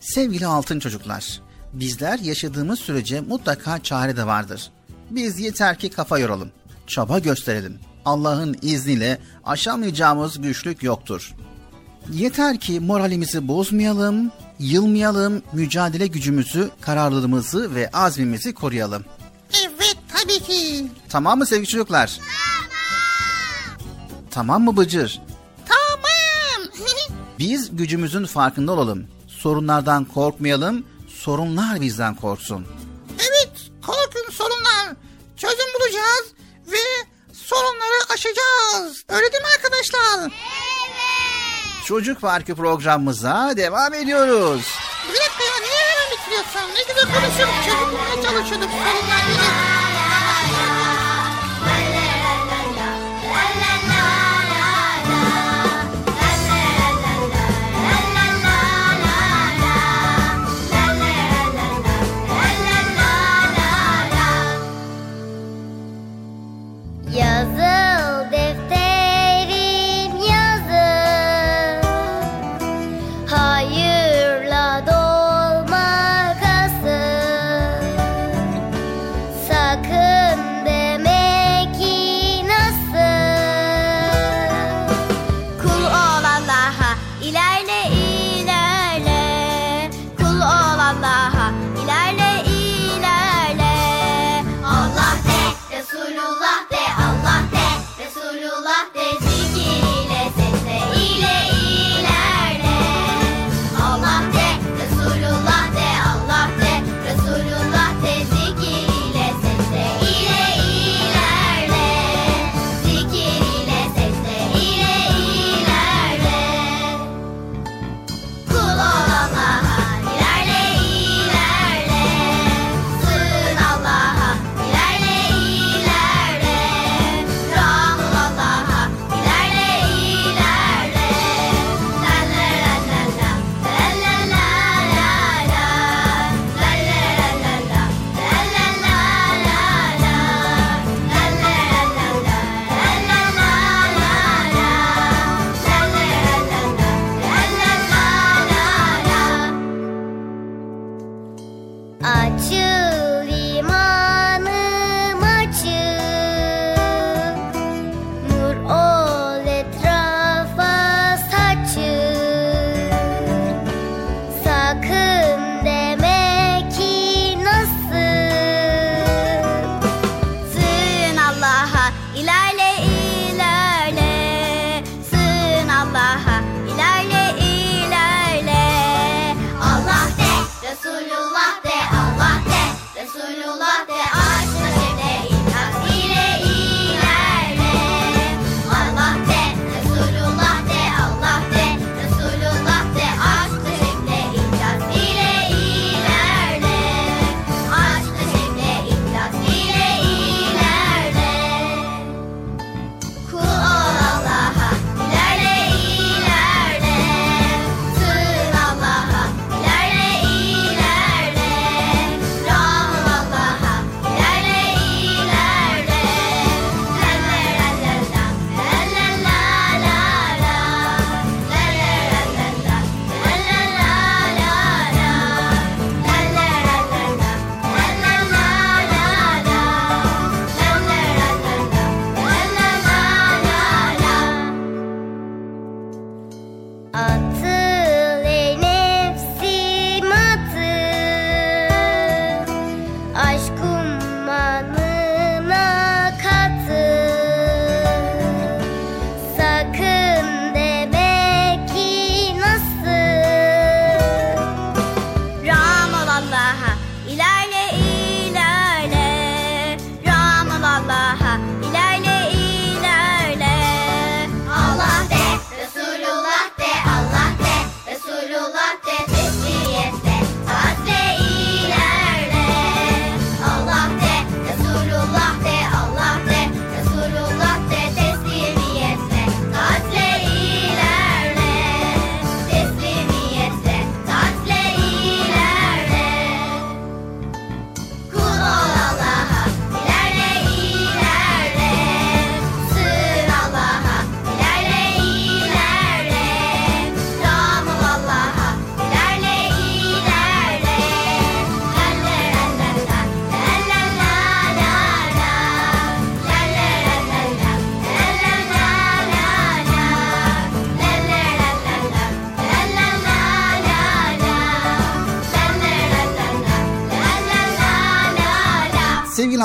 Sevgili 0.00 0.46
altın 0.46 0.80
çocuklar, 0.80 1.40
bizler 1.72 2.18
yaşadığımız 2.18 2.78
sürece 2.78 3.20
mutlaka 3.20 3.82
çare 3.82 4.16
de 4.16 4.26
vardır. 4.26 4.70
Biz 5.10 5.40
yeter 5.40 5.78
ki 5.78 5.90
kafa 5.90 6.18
yoralım, 6.18 6.50
çaba 6.86 7.18
gösterelim. 7.18 7.78
Allah'ın 8.04 8.56
izniyle 8.62 9.18
aşamayacağımız 9.44 10.40
güçlük 10.40 10.82
yoktur. 10.82 11.34
Yeter 12.12 12.60
ki 12.60 12.80
moralimizi 12.80 13.48
bozmayalım, 13.48 14.32
yılmayalım, 14.60 15.42
mücadele 15.52 16.06
gücümüzü, 16.06 16.70
kararlılığımızı 16.80 17.74
ve 17.74 17.90
azmimizi 17.92 18.54
koruyalım. 18.54 19.04
Evet 19.62 19.96
tabii 20.14 20.40
ki. 20.40 20.86
Tamam 21.08 21.38
mı 21.38 21.46
sevgili 21.46 21.66
çocuklar? 21.68 22.18
Tamam 24.30 24.62
mı 24.64 24.76
Bıcır? 24.76 25.20
Tamam. 25.68 26.68
Biz 27.38 27.76
gücümüzün 27.76 28.24
farkında 28.26 28.72
olalım. 28.72 29.06
Sorunlardan 29.28 30.04
korkmayalım, 30.04 30.86
sorunlar 31.08 31.80
bizden 31.80 32.14
korksun. 32.14 32.66
evet 33.18 33.52
korkun 33.86 34.32
sorunlar. 34.32 34.96
Çözüm 35.36 35.66
bulacağız 35.80 36.26
ve 36.66 37.06
sorunları 37.32 38.12
aşacağız. 38.14 39.04
Öyle 39.08 39.32
değil 39.32 39.42
mi 39.42 39.48
arkadaşlar? 39.56 40.32
Çocuk 41.90 42.20
Parkı 42.20 42.54
programımıza 42.54 43.52
devam 43.56 43.94
ediyoruz. 43.94 44.74
Bir 45.08 45.18
ya 45.18 45.60
niye 45.60 45.82
hemen 45.90 46.18
bitiriyorsun? 46.18 46.74
Ne 46.74 46.82
güzel 46.88 47.14
konuşuyorduk 47.14 47.92
bulmaya 47.92 48.22
çalışıyorduk 48.22 48.70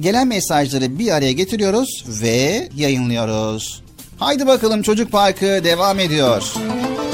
gelen 0.00 0.28
mesajları 0.28 0.98
bir 0.98 1.10
araya 1.12 1.32
getiriyoruz 1.32 2.04
ve 2.22 2.68
yayınlıyoruz. 2.76 3.82
Haydi 4.18 4.46
bakalım 4.46 4.82
Çocuk 4.82 5.12
Parkı 5.12 5.46
devam 5.46 5.98
ediyor. 5.98 6.42
Dikkatli 6.42 7.05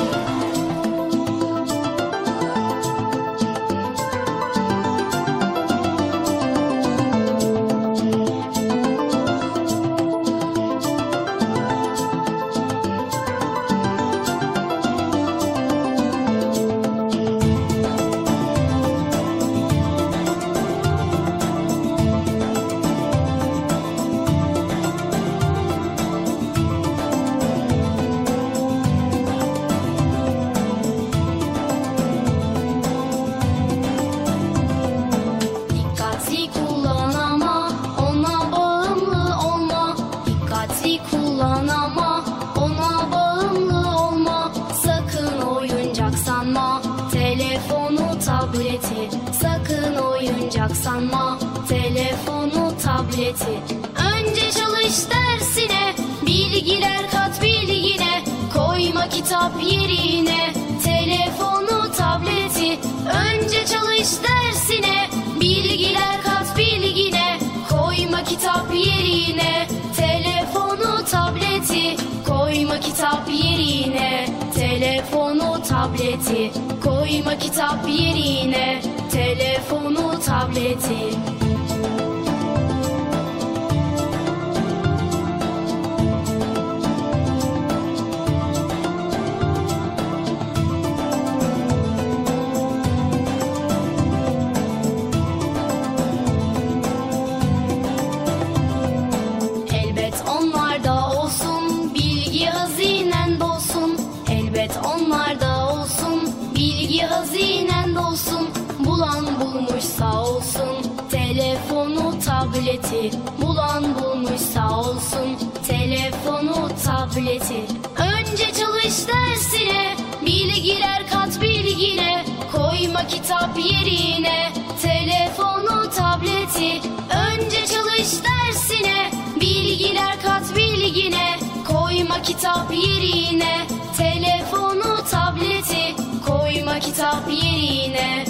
Bulmuş 109.40 109.84
sağ 109.84 110.22
olsun 110.22 110.76
telefonu 111.10 112.18
tableti. 112.26 113.10
Bulan 113.42 113.84
bulmuş 113.94 114.40
sağ 114.40 114.80
olsun 114.80 115.38
telefonu 115.66 116.68
tableti. 116.84 117.60
Önce 117.96 118.52
çalış 118.52 118.94
dersine 119.08 119.96
bilgiler 120.26 121.02
kat 121.12 121.42
bilgine. 121.42 122.24
Koyma 122.52 123.06
kitap 123.06 123.58
yerine 123.58 124.52
telefonu 124.82 125.90
tableti. 125.96 126.80
Önce 127.28 127.66
çalış 127.66 128.08
dersine 128.24 129.10
bilgiler 129.40 130.22
kat 130.22 130.56
bilgine. 130.56 131.38
Koyma 131.68 132.22
kitap 132.22 132.72
yerine 132.72 133.66
telefonu 133.96 135.04
tableti. 135.10 135.94
Koyma 136.26 136.78
kitap 136.78 137.28
yerine 137.28 138.24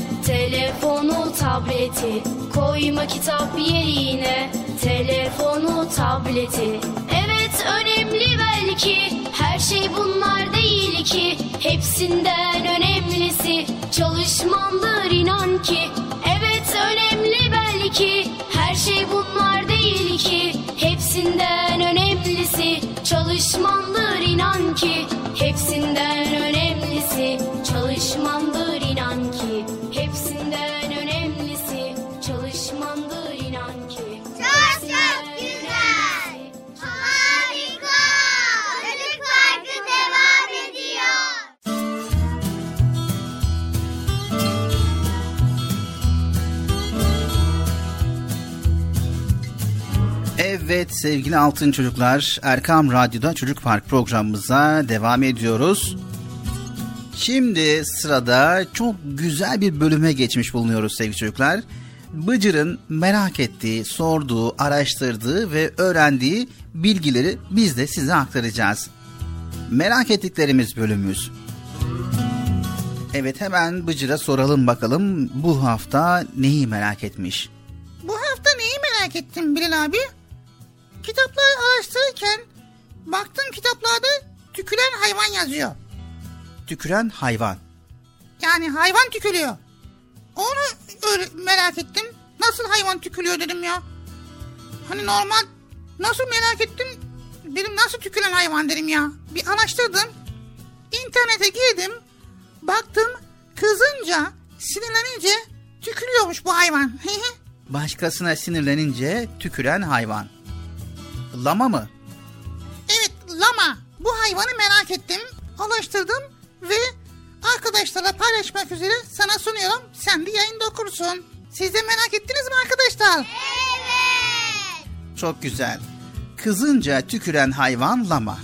telefonu 0.73 1.33
tableti. 1.39 2.23
Koyma 2.55 3.07
kitap 3.07 3.59
yerine 3.59 4.51
telefonu 4.83 5.89
tableti. 5.97 6.81
Evet 7.25 7.67
önemli 7.81 8.39
belki 8.39 8.97
her 9.33 9.59
şey 9.59 9.91
bunlar 9.97 10.55
değil 10.55 11.05
ki. 11.05 11.39
Hepsinden 11.61 12.67
önemlisi 12.77 13.67
çalışmandır 13.93 15.11
inan 15.11 15.63
ki. 15.63 15.79
Evet 16.39 16.77
önemli 16.77 17.53
belki 17.53 18.31
her 18.55 18.75
şey 18.75 19.07
bunlar 19.13 19.69
değil 19.69 20.19
ki. 20.19 20.53
Hepsinden 20.77 21.81
önemlisi 21.81 22.81
çalışmandır 23.05 24.21
inan 24.27 24.75
ki. 24.75 25.07
Hepsinden 25.39 26.12
Evet 50.73 50.95
sevgili 50.95 51.37
altın 51.37 51.73
çocuklar 51.73 52.39
Erkam 52.43 52.93
Radyo'da 52.93 53.35
Çocuk 53.35 53.63
Park 53.63 53.89
programımıza 53.89 54.85
devam 54.89 55.23
ediyoruz. 55.23 55.97
Şimdi 57.17 57.85
sırada 57.85 58.65
çok 58.75 58.95
güzel 59.05 59.61
bir 59.61 59.81
bölüme 59.81 60.13
geçmiş 60.13 60.55
bulunuyoruz 60.55 60.97
sevgili 60.97 61.17
çocuklar. 61.17 61.61
Bıcır'ın 62.13 62.79
merak 62.89 63.41
ettiği, 63.41 63.85
sorduğu, 63.85 64.63
araştırdığı 64.63 65.53
ve 65.53 65.71
öğrendiği 65.77 66.49
bilgileri 66.75 67.39
biz 67.51 67.77
de 67.77 67.87
size 67.87 68.15
aktaracağız. 68.15 68.91
Merak 69.71 70.11
ettiklerimiz 70.11 70.77
bölümümüz. 70.77 71.31
Evet 73.15 73.41
hemen 73.41 73.87
Bıcır'a 73.87 74.19
soralım 74.19 74.67
bakalım 74.67 75.31
bu 75.35 75.65
hafta 75.65 76.25
neyi 76.37 76.67
merak 76.67 77.05
etmiş? 77.05 77.49
Bu 78.03 78.13
hafta 78.13 78.51
neyi 78.59 78.75
merak 78.83 79.17
ettim 79.17 79.57
Bilal 79.57 79.85
abi? 79.85 79.99
Kitapları 81.03 81.55
araştırırken 81.77 82.41
baktım 83.07 83.45
kitaplarda 83.53 84.09
tüküren 84.55 84.93
hayvan 85.01 85.33
yazıyor. 85.33 85.71
Tüküren 86.67 87.09
hayvan. 87.09 87.59
Yani 88.43 88.71
hayvan 88.71 89.11
tükürüyor. 89.11 89.57
Onu 90.37 90.61
öyle 91.13 91.29
merak 91.35 91.79
ettim. 91.79 92.07
Nasıl 92.41 92.65
hayvan 92.69 92.99
tükürüyor 93.01 93.41
dedim 93.41 93.63
ya. 93.65 93.83
Hani 94.89 95.07
normal 95.07 95.43
nasıl 95.99 96.25
merak 96.25 96.61
ettim. 96.61 96.87
Dedim 97.45 97.77
nasıl 97.77 97.99
tüküren 97.99 98.33
hayvan 98.33 98.69
dedim 98.69 98.89
ya. 98.89 99.11
Bir 99.31 99.47
araştırdım. 99.47 100.13
İnternete 100.93 101.49
girdim. 101.49 101.93
Baktım 102.63 103.09
kızınca 103.57 104.33
sinirlenince 104.59 105.29
tükürüyormuş 105.81 106.45
bu 106.45 106.55
hayvan. 106.55 106.93
Başkasına 107.69 108.37
sinirlenince 108.37 109.29
tüküren 109.41 109.83
hayvan. 109.83 110.29
Lama 111.37 111.69
mı? 111.69 111.89
Evet 112.89 113.13
lama. 113.31 113.79
Bu 114.01 114.11
hayvanı 114.21 114.57
merak 114.59 114.91
ettim. 114.91 115.21
Araştırdım 115.59 116.23
ve 116.63 116.75
arkadaşlara 117.55 118.13
paylaşmak 118.13 118.73
üzere 118.73 118.93
sana 119.13 119.39
sunuyorum. 119.39 119.83
Sen 119.93 120.27
de 120.27 120.31
yayında 120.31 120.67
okursun. 120.67 121.27
Siz 121.53 121.75
de 121.75 121.83
merak 121.83 122.15
ettiniz 122.15 122.47
mi 122.49 122.55
arkadaşlar? 122.65 123.27
Evet. 123.73 125.19
Çok 125.21 125.43
güzel. 125.43 125.81
Kızınca 126.45 127.01
tüküren 127.07 127.51
hayvan 127.51 128.11
lama. 128.11 128.39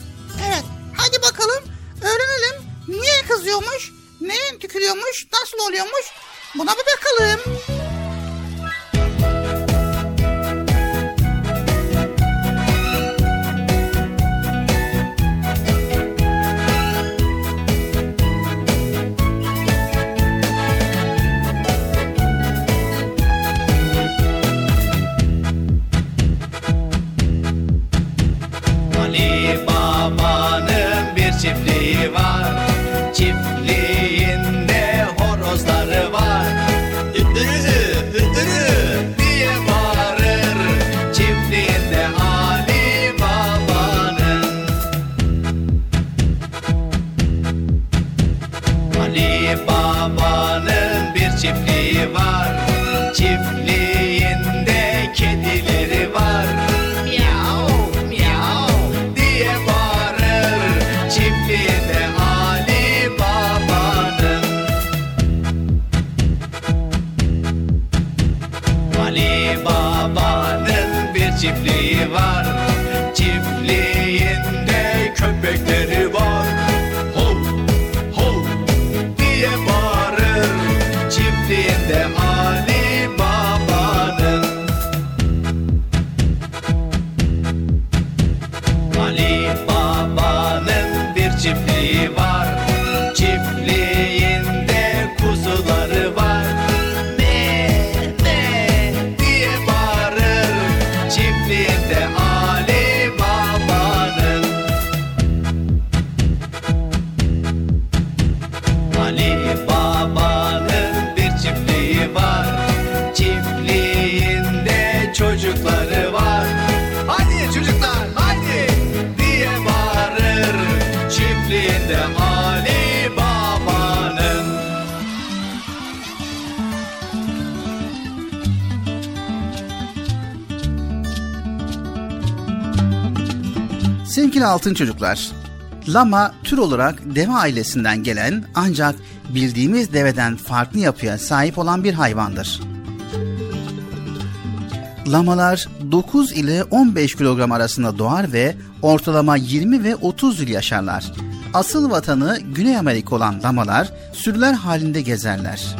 Evet. 0.49 0.65
Hadi 0.97 1.23
bakalım 1.23 1.65
öğrenelim. 2.03 2.63
Niye 2.89 3.23
kızıyormuş? 3.29 3.93
Neye 4.21 4.59
tükürüyormuş? 4.59 5.27
Nasıl 5.33 5.69
oluyormuş? 5.69 6.07
Buna 6.55 6.73
bir 6.73 6.85
bakalım. 6.97 7.41
Baba'nın 31.39 31.67
bir 31.67 32.15
Sevgili 134.39 134.51
altın 134.51 134.75
çocuklar, 134.75 135.31
lama 135.89 136.35
tür 136.45 136.59
olarak 136.59 137.15
deve 137.15 137.33
ailesinden 137.33 138.03
gelen 138.03 138.45
ancak 138.55 138.95
bildiğimiz 139.35 139.93
deveden 139.93 140.37
farklı 140.37 140.79
yapıya 140.79 141.19
sahip 141.19 141.59
olan 141.59 141.85
bir 141.85 141.95
hayvandır. 141.95 142.61
Lamalar 145.07 145.69
9 145.93 146.33
ile 146.33 146.65
15 146.65 147.15
kilogram 147.15 147.53
arasında 147.53 147.99
doğar 147.99 148.33
ve 148.33 148.57
ortalama 148.83 149.37
20 149.37 149.85
ve 149.85 149.97
30 149.97 150.41
yıl 150.41 150.49
yaşarlar. 150.49 151.13
Asıl 151.55 151.91
vatanı 151.91 152.39
Güney 152.55 152.79
Amerika 152.79 153.17
olan 153.17 153.43
lamalar 153.43 153.93
sürüler 154.13 154.53
halinde 154.53 155.01
gezerler. 155.01 155.77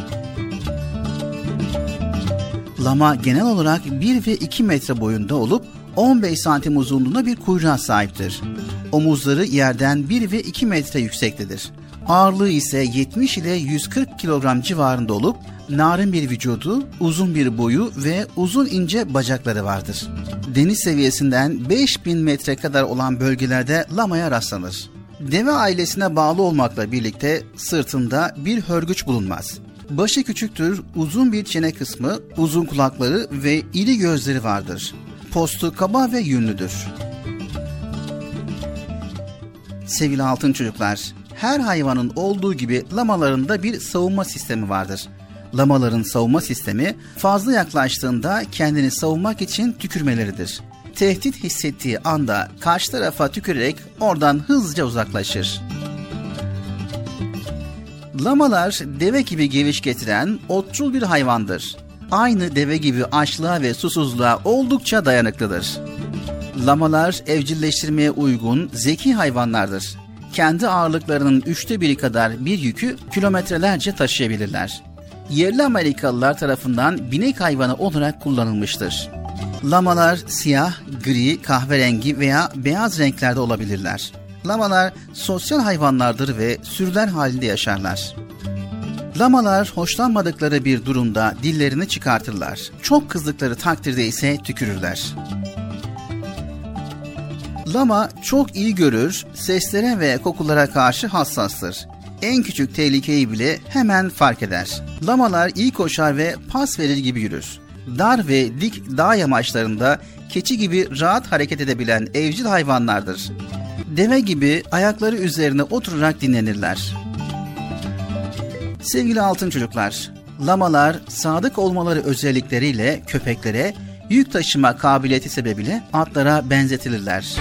Lama 2.85 3.15
genel 3.15 3.47
olarak 3.47 3.85
1 3.87 4.27
ve 4.27 4.35
2 4.35 4.63
metre 4.63 5.01
boyunda 5.01 5.35
olup 5.35 5.78
15 5.99 6.41
santim 6.41 6.77
uzunluğunda 6.77 7.27
bir 7.27 7.37
kuyruğa 7.37 7.79
sahiptir. 7.79 8.41
Omuzları 8.93 9.45
yerden 9.45 10.09
1 10.09 10.33
ve 10.33 10.41
2 10.43 10.67
metre 10.67 11.01
yüksektedir. 11.01 11.71
Ağırlığı 12.09 12.49
ise 12.49 12.79
70 12.79 13.39
ile 13.39 13.53
140 13.53 14.19
kilogram 14.19 14.61
civarında 14.61 15.13
olup 15.13 15.37
narin 15.69 16.13
bir 16.13 16.31
vücudu, 16.31 16.85
uzun 17.01 17.35
bir 17.35 17.59
boyu 17.59 17.93
ve 17.97 18.27
uzun 18.37 18.67
ince 18.67 19.15
bacakları 19.15 19.65
vardır. 19.65 20.09
Deniz 20.55 20.79
seviyesinden 20.79 21.71
5000 21.71 22.19
metre 22.19 22.57
kadar 22.57 22.83
olan 22.83 23.21
bölgelerde 23.21 23.87
lamaya 23.97 24.31
rastlanır. 24.31 24.91
Deve 25.21 25.53
ailesine 25.53 26.17
bağlı 26.17 26.43
olmakla 26.43 26.93
birlikte 26.93 27.43
sırtında 27.57 28.35
bir 28.37 28.61
hörgüç 28.61 29.07
bulunmaz. 29.07 29.59
Başı 29.91 30.23
küçüktür, 30.23 30.83
uzun 30.97 31.33
bir 31.33 31.45
çene 31.45 31.73
kısmı, 31.73 32.19
uzun 32.37 32.65
kulakları 32.65 33.27
ve 33.33 33.63
iri 33.75 33.99
gözleri 33.99 34.45
vardır. 34.45 34.95
Postu 35.33 35.75
kaba 35.77 36.13
ve 36.13 36.21
yünlüdür. 36.21 36.73
Sevgili 39.87 40.23
altın 40.23 40.53
çocuklar, 40.53 41.01
her 41.35 41.61
hayvanın 41.61 42.13
olduğu 42.17 42.55
gibi 42.55 42.85
lamaların 42.97 43.49
da 43.49 43.63
bir 43.63 43.81
savunma 43.81 44.25
sistemi 44.25 44.69
vardır. 44.69 45.09
Lamaların 45.55 46.03
savunma 46.03 46.41
sistemi 46.41 46.97
fazla 47.17 47.53
yaklaştığında 47.53 48.43
kendini 48.53 48.91
savunmak 48.91 49.43
için 49.43 49.73
tükürmeleridir. 49.73 50.61
Tehdit 50.95 51.45
hissettiği 51.45 51.99
anda 51.99 52.49
karşı 52.61 52.91
tarafa 52.91 53.29
tükürerek 53.29 53.77
oradan 54.01 54.39
hızlıca 54.39 54.85
uzaklaşır. 54.85 55.61
Lamalar 58.25 58.81
deve 59.01 59.23
gibi 59.23 59.51
geviş 59.51 59.81
getiren 59.81 60.39
otçul 60.49 60.95
bir 60.95 61.03
hayvandır. 61.03 61.77
Aynı 62.11 62.57
deve 62.57 62.77
gibi 62.77 63.05
açlığa 63.05 63.63
ve 63.63 63.75
susuzluğa 63.75 64.41
oldukça 64.45 65.05
dayanıklıdır. 65.05 65.79
Lamalar 66.67 67.23
evcilleştirmeye 67.27 68.11
uygun 68.11 68.71
zeki 68.73 69.15
hayvanlardır. 69.15 69.97
Kendi 70.33 70.69
ağırlıklarının 70.69 71.41
üçte 71.47 71.81
biri 71.81 71.97
kadar 71.97 72.45
bir 72.45 72.59
yükü 72.59 72.97
kilometrelerce 73.15 73.95
taşıyabilirler. 73.95 74.83
yerli 75.31 75.63
Amerikalılar 75.63 76.39
tarafından 76.39 77.11
binek 77.11 77.41
hayvanı 77.41 77.75
olarak 77.75 78.21
kullanılmıştır. 78.21 79.11
Lamalar 79.65 80.19
siyah, 80.27 80.75
gri, 81.05 81.43
kahverengi 81.43 82.19
veya 82.19 82.51
beyaz 82.57 82.99
renklerde 82.99 83.41
olabilirler. 83.41 84.13
Lamalar 84.47 84.93
sosyal 85.13 85.61
hayvanlardır 85.61 86.39
ve 86.39 86.59
sürüler 86.63 87.09
halinde 87.09 87.47
yaşarlar. 87.47 88.15
Lamalar 89.19 89.73
hoşlanmadıkları 89.75 90.65
bir 90.65 90.85
durumda 90.85 91.35
dillerini 91.43 91.89
çıkartırlar. 91.89 92.61
Çok 92.83 93.11
kızdıkları 93.11 93.57
takdirde 93.57 94.07
ise 94.07 94.39
tükürürler. 94.45 95.15
Lama 97.75 98.09
çok 98.23 98.57
iyi 98.57 98.75
görür, 98.75 99.25
seslere 99.35 100.01
ve 100.01 100.19
kokulara 100.19 100.71
karşı 100.71 101.07
hassastır. 101.07 101.87
En 102.23 102.43
küçük 102.43 102.75
tehlikeyi 102.75 103.33
bile 103.33 103.59
hemen 103.69 104.09
fark 104.09 104.43
eder. 104.43 104.83
Lamalar 105.07 105.51
iyi 105.55 105.73
koşar 105.73 106.17
ve 106.17 106.35
pas 106.51 106.79
verir 106.79 106.97
gibi 106.97 107.21
yürür. 107.21 107.59
Dar 107.99 108.29
ve 108.29 108.61
dik 108.61 108.97
dağ 108.97 109.15
yamaçlarında 109.15 110.01
keçi 110.29 110.59
gibi 110.59 111.01
rahat 111.01 111.33
hareket 111.33 111.61
edebilen 111.61 112.09
evcil 112.15 112.45
hayvanlardır. 112.45 113.31
Deve 113.97 114.21
gibi 114.21 114.63
ayakları 114.71 115.17
üzerine 115.17 115.63
oturarak 115.63 116.21
dinlenirler. 116.21 117.08
Sevgili 118.89 119.21
altın 119.21 119.51
çocuklar, 119.51 120.11
lamalar 120.47 120.97
sadık 121.09 121.59
olmaları 121.59 122.03
özellikleriyle 122.03 123.03
köpeklere 123.07 123.75
yük 124.11 124.33
taşıma 124.33 124.77
kabiliyeti 124.77 125.29
sebebiyle 125.29 125.83
atlara 125.93 126.51
benzetilirler. 126.51 127.37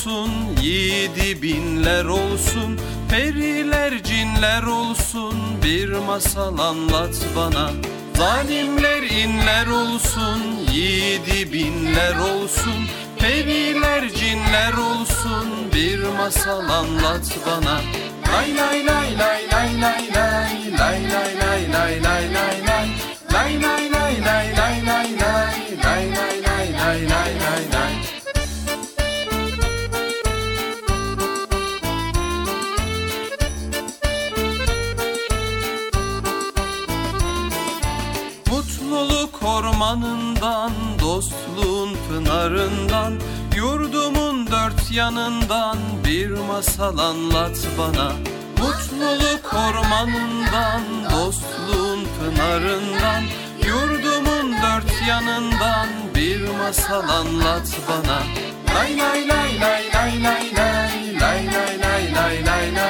Olsun, 0.00 0.30
yiğidi 0.62 1.42
binler 1.42 2.04
olsun 2.04 2.80
Periler 3.10 4.02
cinler 4.02 4.62
olsun, 4.62 5.34
bir 5.64 5.88
masal 5.88 6.58
anlat 6.58 7.14
bana 7.36 7.70
Zalimler 8.16 9.02
inler 9.02 9.66
olsun, 9.66 10.40
yiğidi 10.72 11.52
binler 11.52 12.16
olsun 12.16 12.86
Periler 13.18 14.08
cinler 14.14 14.72
olsun, 14.72 15.48
bir 15.74 16.02
masal 16.02 16.68
anlat 16.68 17.36
bana 17.46 17.80
Lay 18.32 18.56
lay 18.56 18.86
lay 18.86 19.18
lay 19.18 19.42
lay 19.52 19.80
lay 19.80 20.14
lay 20.14 20.52
lay 20.78 21.02
lay 21.08 21.38
lay 21.40 21.72
lay 21.72 22.02
lay 22.02 22.34
lay 22.34 22.66
lay 22.66 22.88
Lay 23.32 23.62
lay 23.62 23.92
lay 23.92 24.24
lay 24.24 24.59
ormanından, 39.80 40.72
dostluğun 41.00 41.96
pınarından 42.08 43.14
Yurdumun 43.56 44.46
dört 44.46 44.90
yanından 44.92 45.78
bir 46.04 46.30
masal 46.30 46.98
anlat 46.98 47.58
bana. 47.78 48.12
Mutluluk 48.58 49.54
ormanından, 49.54 50.82
dostluğun 51.10 52.06
pınarından 52.18 53.22
Yurdumun 53.66 54.52
dört 54.52 55.08
yanından 55.08 55.88
bir 56.14 56.48
masal 56.48 57.08
anlat 57.08 57.68
bana. 57.88 58.18
Lay 58.74 58.98
lay 58.98 59.28
lay 59.28 59.60
lay 59.60 59.92
lay 59.92 60.22
lay 60.22 60.54
lay 60.54 60.76
lay 61.20 61.46
lay 61.46 62.14
lay 62.14 62.44
lay 62.44 62.74
lay 62.76 62.89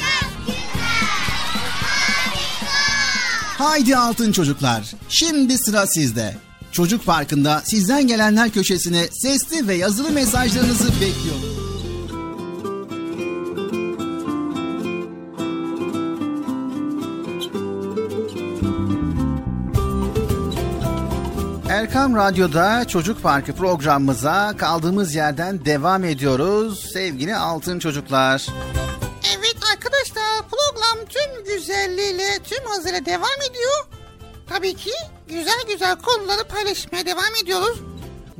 Haydi 3.61 3.97
altın 3.97 4.31
çocuklar. 4.31 4.91
Şimdi 5.09 5.57
sıra 5.57 5.87
sizde. 5.87 6.35
Çocuk 6.71 7.05
Parkı'nda 7.05 7.61
sizden 7.65 8.07
gelenler 8.07 8.49
köşesine 8.49 9.07
sesli 9.11 9.67
ve 9.67 9.75
yazılı 9.75 10.11
mesajlarınızı 10.11 10.87
bekliyorum. 10.87 11.41
Erkam 21.69 22.15
Radyo'da 22.15 22.87
Çocuk 22.87 23.23
Parkı 23.23 23.53
programımıza 23.53 24.53
kaldığımız 24.57 25.15
yerden 25.15 25.65
devam 25.65 26.03
ediyoruz 26.03 26.89
sevgili 26.93 27.35
altın 27.35 27.79
çocuklar. 27.79 28.39
Tüm 28.45 28.90
güzelliğiyle 31.65 32.39
tüm 32.43 32.65
hızıyla 32.71 33.05
devam 33.05 33.41
ediyor. 33.49 33.85
Tabii 34.49 34.75
ki 34.75 34.91
güzel 35.27 35.61
güzel 35.67 35.95
konuları 35.95 36.43
paylaşmaya 36.47 37.05
devam 37.05 37.35
ediyoruz. 37.43 37.79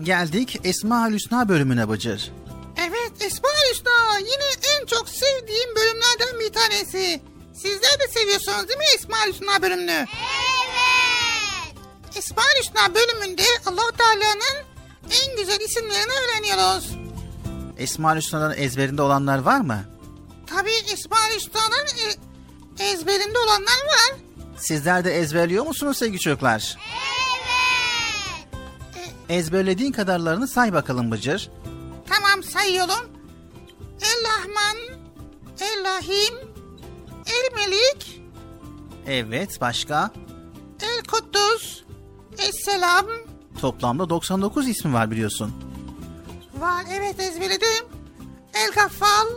Geldik 0.03 0.60
Esma 0.64 1.10
Hüsna 1.10 1.49
bölümüne 1.49 1.89
Bıcır. 1.89 2.31
Evet 2.77 3.11
Esma 3.22 3.49
Hüsna 3.72 4.18
yine 4.19 4.77
en 4.80 4.85
çok 4.85 5.10
sevdiğim 5.10 5.76
bölümlerden 5.76 6.39
bir 6.39 6.53
tanesi. 6.53 7.22
Sizler 7.53 7.99
de 7.99 8.07
seviyorsunuz 8.19 8.68
değil 8.68 8.80
mi 8.80 8.85
Esma 8.95 9.18
Hüsna 9.27 9.61
bölümünü? 9.61 9.91
Evet. 9.91 11.76
Esma 12.15 12.43
Hüsna 12.60 12.95
bölümünde 12.95 13.43
allah 13.65 13.91
Teala'nın 13.98 14.65
en 15.11 15.38
güzel 15.38 15.60
isimlerini 15.60 16.11
öğreniyoruz. 16.11 16.89
Esma 17.77 18.15
Hüsna'nın 18.15 18.57
ezberinde 18.57 19.02
olanlar 19.02 19.38
var 19.39 19.60
mı? 19.60 19.84
Tabii 20.48 20.93
Esma 20.93 21.18
Hüsna'nın 21.35 21.88
e, 22.80 22.84
ezberinde 22.84 23.39
olanlar 23.39 23.81
var. 23.88 24.19
Sizler 24.57 25.06
de 25.06 25.11
ezberliyor 25.19 25.65
musunuz 25.65 25.98
sevgili 25.98 26.19
çocuklar? 26.19 26.77
Evet. 28.98 29.14
Ezberlediğin 29.30 29.91
kadarlarını 29.91 30.48
say 30.48 30.73
bakalım 30.73 31.11
Bıcır. 31.11 31.49
Tamam 32.10 32.43
sayıyorum. 32.43 33.10
El 34.02 34.23
Rahman, 34.26 34.77
El 35.60 35.85
Rahim, 35.85 36.35
El 37.26 37.56
Melik, 37.56 38.22
Evet 39.07 39.61
başka? 39.61 40.11
El 40.81 41.03
Kuddus, 41.03 41.84
Esselam. 42.38 43.06
Toplamda 43.61 44.10
99 44.10 44.68
ismi 44.68 44.93
var 44.93 45.11
biliyorsun. 45.11 45.53
Var 46.60 46.85
evet 46.91 47.19
ezberledim. 47.19 47.85
El 48.53 48.72
Gaffal. 48.72 49.27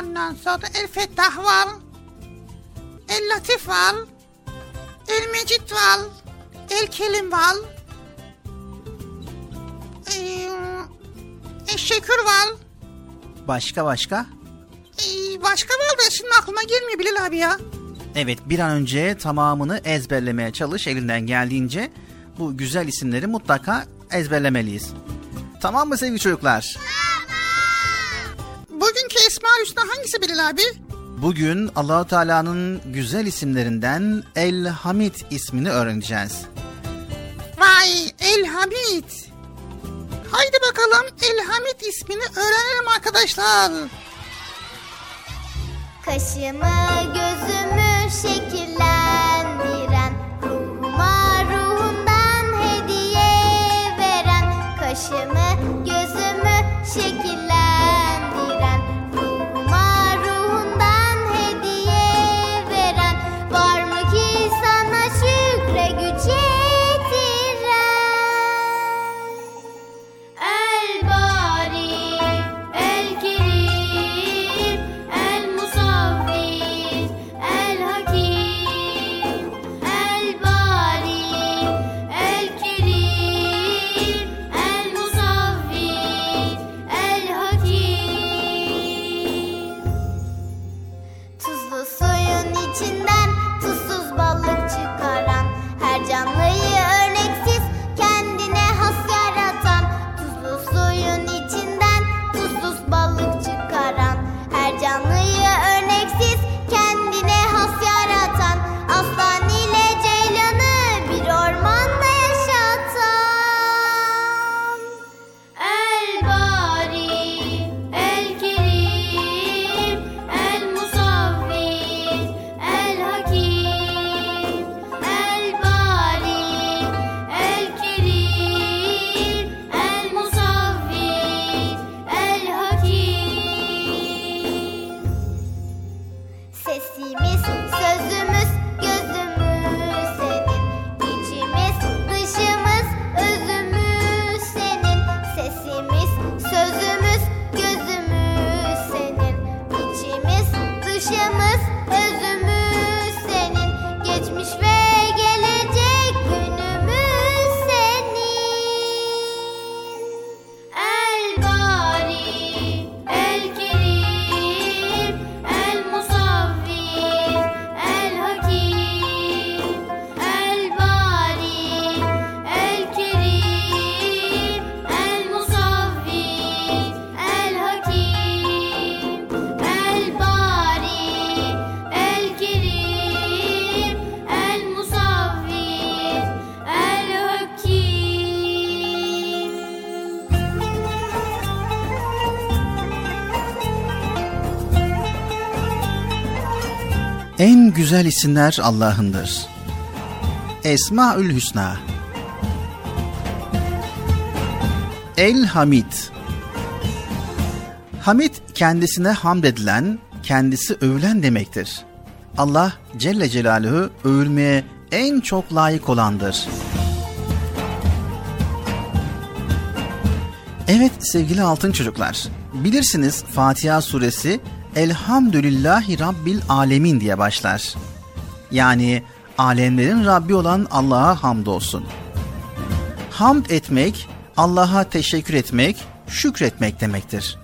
Ondan 0.00 0.34
sonra 0.34 0.66
El 0.74 0.88
Fettah 0.88 1.38
var. 1.44 1.68
El 3.08 3.28
Latif 3.30 3.68
var. 3.68 3.94
El 5.08 5.30
Mecid 5.32 5.72
var. 5.72 6.00
El 6.70 6.86
Kelim 6.90 7.32
var. 7.32 7.54
Ee, 10.16 10.48
El 11.68 11.76
Şekür 11.78 12.18
var. 12.18 12.48
Başka 13.48 13.84
başka? 13.84 14.26
Ee, 14.98 15.42
başka 15.42 15.74
var 15.74 15.98
da 16.06 16.10
şimdi 16.10 16.30
aklıma 16.40 16.62
gelmiyor 16.62 16.98
Bilal 16.98 17.26
abi 17.26 17.36
ya. 17.36 17.58
Evet 18.14 18.38
bir 18.46 18.58
an 18.58 18.70
önce 18.70 19.18
tamamını 19.18 19.80
ezberlemeye 19.84 20.52
çalış 20.52 20.86
elinden 20.86 21.20
geldiğince 21.20 21.90
bu 22.38 22.56
güzel 22.56 22.88
isimleri 22.88 23.26
mutlaka 23.26 23.86
ezberlemeliyiz. 24.12 24.90
Tamam 25.62 25.88
mı 25.88 25.98
sevgili 25.98 26.18
çocuklar? 26.18 26.76
Bugünkü 28.70 29.16
Esma 29.26 29.48
Hüsna 29.62 29.82
hangisi 29.96 30.22
Bilal 30.22 30.48
abi? 30.48 30.62
Bugün 31.22 31.70
Allahu 31.76 32.08
Teala'nın 32.08 32.82
güzel 32.92 33.26
isimlerinden 33.26 34.22
El 34.36 34.66
Hamid 34.66 35.14
ismini 35.30 35.70
öğreneceğiz. 35.70 36.42
Vay 37.58 37.90
El 38.20 38.46
Hamid. 38.46 39.10
Haydi 40.30 40.56
bakalım 40.70 41.06
El 41.22 41.44
Hamid 41.46 41.80
ismini 41.80 42.22
öğrenelim 42.36 42.88
arkadaşlar. 42.96 43.72
Kaşımı 46.04 47.12
gözümü 47.14 48.10
şekillendiren 48.22 50.12
Ruhuma 50.42 51.44
ruhundan 51.44 52.60
hediye 52.62 53.98
veren 53.98 54.76
Kaşımı 54.80 55.48
gözümü 55.84 56.56
şekillendiren 56.94 57.45
güzel 197.86 198.06
isimler 198.06 198.58
Allah'ındır. 198.62 199.46
Esmaül 200.64 201.34
Hüsna 201.34 201.76
El 205.16 205.44
Hamid 205.44 205.92
Hamid 208.00 208.34
kendisine 208.54 209.08
hamd 209.08 209.44
edilen, 209.44 209.98
kendisi 210.22 210.74
övülen 210.74 211.22
demektir. 211.22 211.84
Allah 212.38 212.72
Celle 212.96 213.28
Celaluhu 213.28 213.90
övülmeye 214.04 214.64
en 214.92 215.20
çok 215.20 215.54
layık 215.54 215.88
olandır. 215.88 216.48
Evet 220.68 220.92
sevgili 221.00 221.42
altın 221.42 221.72
çocuklar, 221.72 222.28
bilirsiniz 222.54 223.24
Fatiha 223.24 223.80
suresi 223.80 224.40
Elhamdülillahi 224.76 225.98
Rabbil 225.98 226.40
Alemin 226.48 227.00
diye 227.00 227.18
başlar. 227.18 227.74
Yani 228.50 229.02
alemlerin 229.38 230.04
Rabbi 230.04 230.34
olan 230.34 230.66
Allah'a 230.70 231.22
hamdolsun. 231.22 231.84
Hamd 233.10 233.46
etmek, 233.50 234.08
Allah'a 234.36 234.84
teşekkür 234.84 235.34
etmek, 235.34 235.84
şükretmek 236.08 236.80
demektir. 236.80 237.38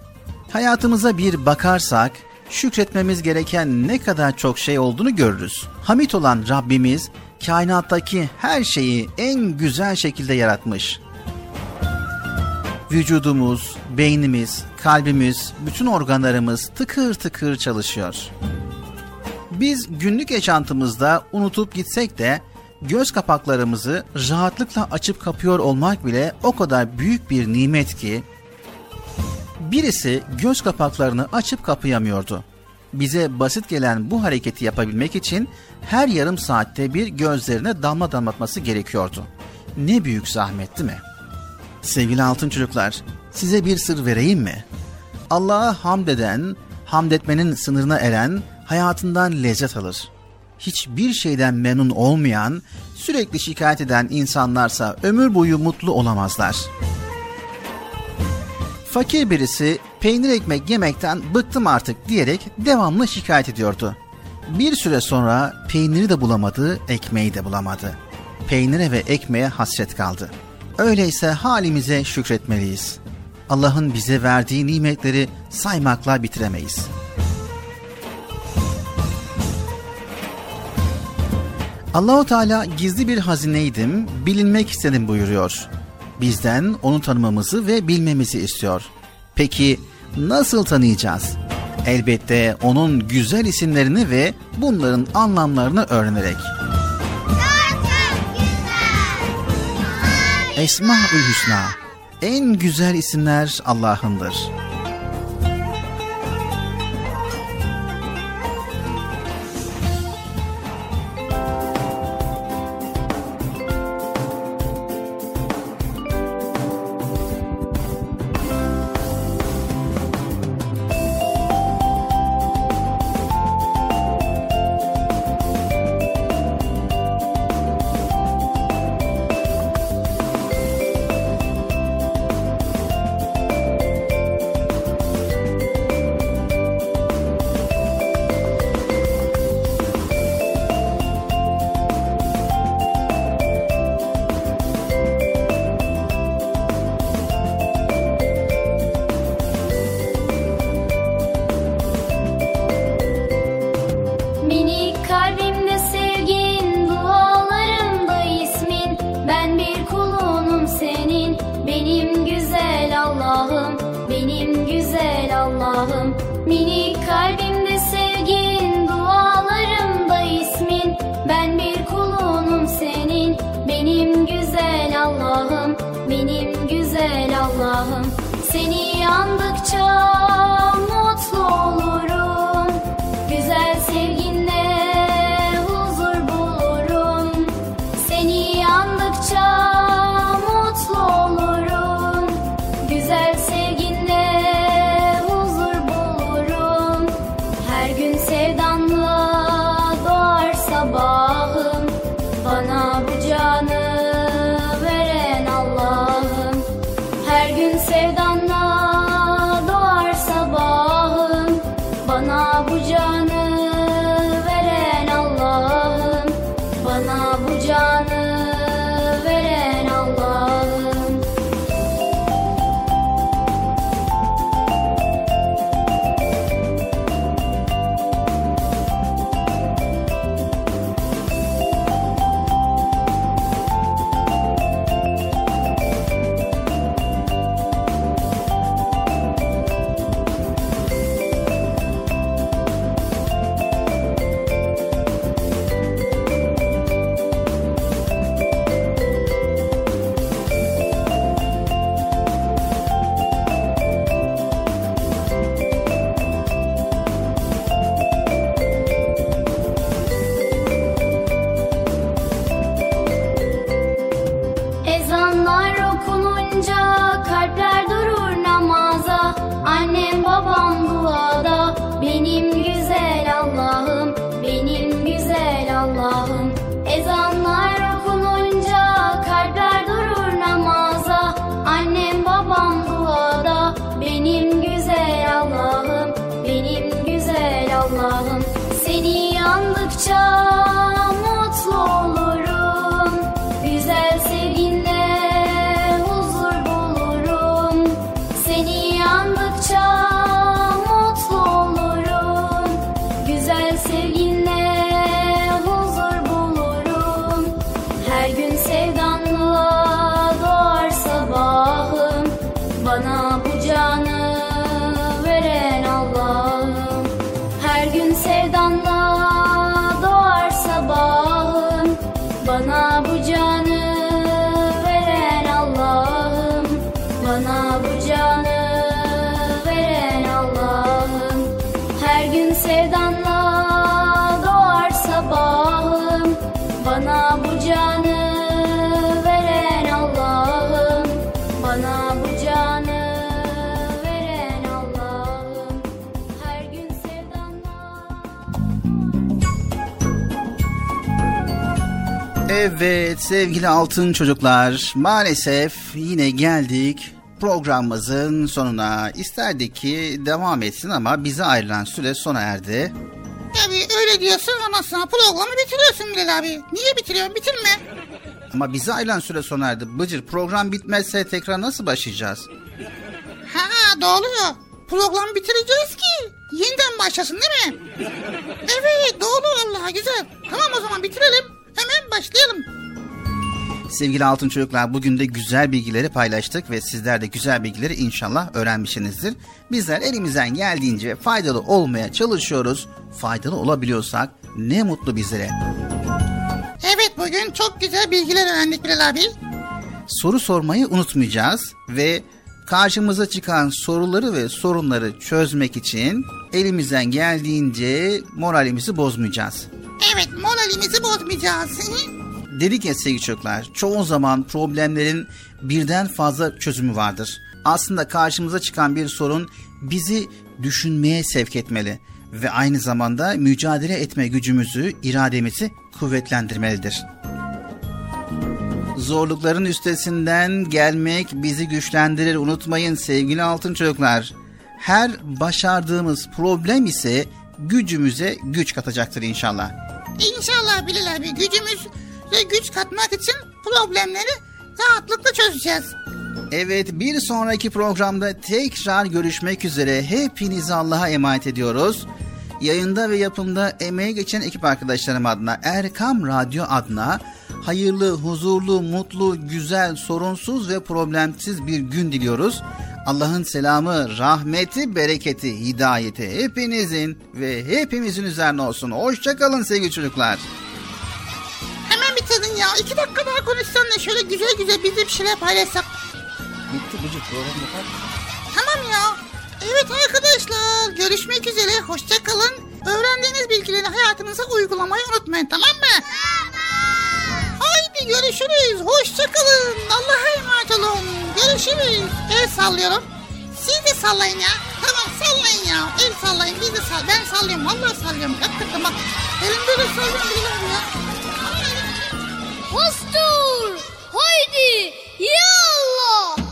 Hayatımıza 0.51 1.19
bir 1.19 1.47
bakarsak, 1.47 2.13
şükretmemiz 2.51 3.23
gereken 3.23 3.89
ne 3.89 3.99
kadar 3.99 4.37
çok 4.37 4.59
şey 4.59 4.79
olduğunu 4.79 5.17
görürüz. 5.17 5.67
Hamit 5.85 6.15
olan 6.15 6.45
Rabbimiz, 6.49 7.11
kainattaki 7.47 8.31
her 8.39 8.65
şeyi 8.65 9.09
en 9.19 9.41
güzel 9.41 9.97
şekilde 9.97 10.35
yaratmış. 10.35 11.01
Vücudumuz, 12.91 13.77
beynimiz, 13.97 14.65
kalbimiz, 14.83 15.53
bütün 15.67 15.87
organlarımız 15.87 16.71
tıkır 16.75 17.15
tıkır 17.15 17.57
çalışıyor. 17.57 18.17
Biz 19.51 19.99
günlük 19.99 20.31
yaşantımızda 20.31 21.23
unutup 21.33 21.75
gitsek 21.75 22.19
de 22.19 22.41
göz 22.83 23.11
kapaklarımızı 23.11 24.05
rahatlıkla 24.31 24.89
açıp 24.91 25.21
kapıyor 25.21 25.59
olmak 25.59 26.07
bile 26.07 26.33
o 26.43 26.57
kadar 26.57 26.99
büyük 26.99 27.31
bir 27.31 27.53
nimet 27.53 27.97
ki 27.97 28.23
birisi 29.61 30.23
göz 30.43 30.61
kapaklarını 30.61 31.29
açıp 31.33 31.65
kapayamıyordu. 31.65 32.45
Bize 32.93 33.39
basit 33.39 33.69
gelen 33.69 34.11
bu 34.11 34.23
hareketi 34.23 34.65
yapabilmek 34.65 35.17
için 35.17 35.49
her 35.81 36.09
yarım 36.09 36.39
saatte 36.39 36.95
bir 36.95 37.07
gözlerine 37.07 37.83
damla 37.83 38.13
damlatması 38.13 38.61
gerekiyordu. 38.61 39.25
Ne 39.77 40.05
büyük 40.05 40.29
zahmet 40.29 40.79
değil 40.79 40.91
mi? 40.91 40.99
Sevgili 41.83 42.23
altın 42.23 42.49
çocuklar, 42.49 43.03
size 43.33 43.65
bir 43.65 43.77
sır 43.77 44.07
vereyim 44.07 44.41
mi? 44.41 44.65
Allah'a 45.31 45.85
hamd 45.85 46.09
eden, 46.09 46.57
hamd 46.85 47.13
etmenin 47.13 47.55
sınırına 47.55 47.99
eren 47.99 48.43
hayatından 48.65 49.43
lezzet 49.43 49.77
alır. 49.77 50.09
Hiçbir 50.59 51.13
şeyden 51.13 51.55
memnun 51.55 51.91
olmayan, 51.91 52.63
sürekli 52.95 53.41
şikayet 53.41 53.81
eden 53.81 54.09
insanlarsa 54.11 54.97
ömür 55.03 55.35
boyu 55.35 55.59
mutlu 55.59 55.93
olamazlar. 55.93 56.57
Fakir 58.91 59.31
birisi 59.31 59.79
peynir 60.01 60.31
ekmek 60.31 60.71
yemekten 60.71 61.35
bıktım 61.35 61.67
artık 61.67 62.09
diyerek 62.09 62.41
devamlı 62.59 63.09
şikayet 63.09 63.49
ediyordu. 63.49 63.97
Bir 64.59 64.77
süre 64.77 65.01
sonra 65.01 65.55
peyniri 65.69 66.09
de 66.09 66.21
bulamadı, 66.21 66.79
ekmeği 66.89 67.35
de 67.35 67.45
bulamadı. 67.45 67.97
Peynire 68.49 68.91
ve 68.91 68.99
ekmeğe 68.99 69.47
hasret 69.47 69.97
kaldı. 69.97 70.31
Öyleyse 70.79 71.27
halimize 71.31 72.05
şükretmeliyiz. 72.05 72.99
Allah'ın 73.49 73.95
bize 73.95 74.23
verdiği 74.23 74.67
nimetleri 74.67 75.29
saymakla 75.51 76.23
bitiremeyiz. 76.23 76.87
Allahu 81.95 82.25
Teala 82.27 82.65
gizli 82.65 83.09
bir 83.09 83.19
hazineydim, 83.19 84.07
bilinmek 84.27 84.71
istedim 84.71 85.09
buyuruyor. 85.09 85.69
Bizden 86.21 86.75
onu 86.83 87.01
tanımamızı 87.01 87.67
ve 87.67 87.89
bilmemizi 87.89 88.39
istiyor. 88.39 88.83
Peki 89.35 89.81
nasıl 90.17 90.65
tanıyacağız? 90.65 91.37
Elbette 91.87 92.57
onun 92.63 93.09
güzel 93.09 93.45
isimlerini 93.45 94.11
ve 94.11 94.35
bunların 94.57 95.07
anlamlarını 95.15 95.85
öğrenerek. 95.85 96.37
Esmaül 100.57 101.29
Hüsna. 101.29 101.82
En 102.23 102.53
güzel 102.53 102.95
isimler 102.95 103.61
Allah'ındır. 103.65 104.35
Sevgili 353.33 353.69
altın 353.69 354.13
çocuklar 354.13 354.93
maalesef 354.95 355.75
yine 355.95 356.31
geldik 356.31 357.15
programımızın 357.41 358.47
sonuna. 358.47 359.11
İsterdik 359.11 359.77
ki 359.77 360.21
devam 360.27 360.63
etsin 360.63 360.91
ama 360.91 361.25
bize 361.25 361.45
ayrılan 361.45 361.85
süre 361.85 362.15
sona 362.15 362.41
erdi. 362.41 362.93
Tabii 363.57 363.87
öyle 364.01 364.21
diyorsun 364.21 364.53
ama 364.67 364.83
sonra 364.83 365.07
programı 365.07 365.51
bitiriyorsun 365.65 366.07
Bilal 366.07 366.39
abi. 366.39 366.49
Niye 366.73 366.97
bitiriyorsun? 366.97 367.35
Bitirme. 367.35 367.69
Ama 368.55 368.73
bize 368.73 368.93
ayrılan 368.93 369.21
süre 369.21 369.43
sona 369.43 369.71
erdi. 369.71 369.85
Bıcır 369.99 370.23
program 370.23 370.73
bitmezse 370.73 371.29
tekrar 371.29 371.61
nasıl 371.61 371.87
başlayacağız? 371.87 372.41
Ha 373.55 374.01
doğru. 374.01 374.57
Programı 374.89 375.35
bitireceğiz 375.35 375.97
ki 375.97 376.33
yeniden 376.53 376.99
başlasın 376.99 377.41
değil 377.41 377.75
mi? 377.75 377.81
Evet 378.81 379.21
doğru 379.21 379.47
Allah 379.67 379.91
güzel. 379.91 380.27
Tamam 380.51 380.73
o 380.79 380.81
zaman 380.81 381.03
bitirelim. 381.03 381.45
Hemen 381.77 382.11
başlayalım. 382.11 382.82
Sevgili 383.93 384.25
altın 384.25 384.49
çocuklar 384.49 384.95
bugün 384.95 385.19
de 385.19 385.25
güzel 385.25 385.73
bilgileri 385.73 386.09
paylaştık 386.09 386.71
ve 386.71 386.81
sizler 386.81 387.21
de 387.21 387.27
güzel 387.27 387.65
bilgileri 387.65 387.95
inşallah 387.95 388.51
öğrenmişsinizdir. 388.55 389.35
Bizler 389.71 390.01
elimizden 390.01 390.55
geldiğince 390.55 391.17
faydalı 391.17 391.61
olmaya 391.61 392.13
çalışıyoruz. 392.13 392.89
Faydalı 393.19 393.57
olabiliyorsak 393.57 394.31
ne 394.57 394.83
mutlu 394.83 395.17
bizlere. 395.17 395.51
Evet 396.83 397.13
bugün 397.19 397.53
çok 397.53 397.81
güzel 397.81 398.11
bilgiler 398.11 398.47
öğrendik 398.47 398.85
Bilal 398.85 399.09
abi. 399.09 399.21
Soru 400.07 400.41
sormayı 400.41 400.89
unutmayacağız 400.89 401.75
ve 401.89 402.23
karşımıza 402.67 403.29
çıkan 403.29 403.69
soruları 403.69 404.33
ve 404.33 404.49
sorunları 404.49 405.19
çözmek 405.21 405.77
için 405.77 406.25
elimizden 406.53 407.05
geldiğince 407.05 408.21
moralimizi 408.37 408.97
bozmayacağız. 408.97 409.67
Evet 410.15 410.29
moralimizi 410.43 411.03
bozmayacağız. 411.03 411.91
Dedik 412.63 412.85
ya 412.85 412.95
sevgili 412.95 413.21
çocuklar, 413.21 413.69
çoğu 413.75 414.05
zaman 414.05 414.47
problemlerin 414.47 415.27
birden 415.63 416.09
fazla 416.09 416.59
çözümü 416.59 416.97
vardır. 416.97 417.41
Aslında 417.65 418.09
karşımıza 418.09 418.61
çıkan 418.61 418.97
bir 418.97 419.09
sorun 419.09 419.49
bizi 419.83 420.29
düşünmeye 420.63 421.25
sevk 421.25 421.57
etmeli 421.57 422.01
ve 422.33 422.51
aynı 422.51 422.79
zamanda 422.79 423.35
mücadele 423.37 423.95
etme 423.95 424.29
gücümüzü, 424.29 424.93
irademizi 425.03 425.73
kuvvetlendirmelidir. 425.99 427.03
Zorlukların 428.97 429.65
üstesinden 429.65 430.71
gelmek 430.71 431.29
bizi 431.33 431.69
güçlendirir. 431.69 432.37
Unutmayın 432.37 432.95
sevgili 432.95 433.43
altın 433.43 433.75
çocuklar. 433.75 434.35
Her 434.79 435.11
başardığımız 435.41 436.29
problem 436.37 436.87
ise 436.87 437.25
gücümüze 437.59 438.37
güç 438.45 438.75
katacaktır 438.75 439.23
inşallah. 439.23 439.71
İnşallah 440.37 440.87
Bilal 440.87 441.17
abi 441.17 441.35
gücümüz 441.35 441.87
ve 442.33 442.43
güç 442.43 442.73
katmak 442.73 443.13
için 443.13 443.35
problemleri 443.65 444.33
rahatlıkla 444.79 445.33
çözeceğiz. 445.33 445.85
Evet 446.53 446.89
bir 446.93 447.21
sonraki 447.21 447.71
programda 447.71 448.41
tekrar 448.41 449.07
görüşmek 449.07 449.65
üzere. 449.65 450.03
Hepinizi 450.03 450.75
Allah'a 450.75 451.09
emanet 451.09 451.47
ediyoruz. 451.47 452.07
Yayında 452.61 453.11
ve 453.11 453.17
yapımda 453.17 453.77
emeği 453.81 454.15
geçen 454.15 454.41
ekip 454.41 454.65
arkadaşlarım 454.65 455.27
adına 455.27 455.61
Erkam 455.63 456.27
Radyo 456.27 456.65
adına 456.69 457.21
hayırlı, 457.65 458.11
huzurlu, 458.11 458.83
mutlu, 458.83 459.49
güzel, 459.49 459.97
sorunsuz 459.97 460.69
ve 460.69 460.81
problemsiz 460.81 461.67
bir 461.67 461.79
gün 461.79 462.13
diliyoruz. 462.13 462.63
Allah'ın 463.07 463.43
selamı, 463.43 464.19
rahmeti, 464.19 464.97
bereketi, 464.97 465.61
hidayeti 465.61 466.43
hepinizin 466.43 467.19
ve 467.35 467.65
hepimizin 467.65 468.25
üzerine 468.25 468.63
olsun. 468.63 468.91
Hoşçakalın 468.91 469.63
sevgili 469.63 469.91
çocuklar. 469.91 470.39
Bitirdin 472.33 472.57
ya. 472.57 472.69
İki 472.79 472.97
dakika 472.97 473.27
daha 473.27 473.45
konuşsan 473.45 473.87
da 473.91 473.99
şöyle 473.99 474.21
güzel 474.21 474.55
güzel 474.59 474.83
biz 474.85 474.97
de 474.97 475.07
bir 475.07 475.11
şeyler 475.11 475.37
paylaşsak. 475.39 475.85
Bitti 476.73 477.05
Bıcık 477.05 477.23
program 477.31 477.61
yapar. 477.61 477.85
Tamam 478.55 478.91
ya. 478.91 479.17
Evet 479.65 479.87
arkadaşlar 479.91 480.91
görüşmek 480.97 481.47
üzere 481.47 481.81
hoşça 481.81 482.23
kalın. 482.23 482.53
Öğrendiğiniz 482.87 483.49
bilgileri 483.49 483.87
hayatınıza 483.87 484.45
uygulamayı 484.45 485.03
unutmayın 485.13 485.47
tamam 485.47 485.69
mı? 485.69 486.05
Haydi 487.59 488.09
görüşürüz. 488.09 488.81
Hoşça 488.87 489.33
kalın. 489.33 489.77
Allah'a 489.91 490.29
emanet 490.41 490.71
olun. 490.71 491.05
Görüşürüz. 491.37 492.11
El 492.33 492.49
sallıyorum. 492.49 493.05
Siz 493.61 493.85
de 493.85 494.01
sallayın 494.01 494.39
ya. 494.39 494.53
Tamam 494.83 495.19
sallayın 495.25 495.65
ya. 495.69 495.89
El 496.07 496.13
sallayın. 496.27 496.57
Biz 496.61 496.73
de 496.73 496.81
sall. 496.81 497.09
Ben 497.09 497.37
sallıyorum. 497.37 497.67
Vallahi 497.67 497.97
sallıyorum. 497.97 498.37
Hakikaten 498.41 498.85
bak. 498.85 498.93
Elimde 499.45 499.83
de 499.83 499.95
sallıyorum 499.97 500.73
ya. 500.73 501.12
Hostur! 502.73 503.77
Haydi! 504.13 504.95
Ya! 505.19 506.52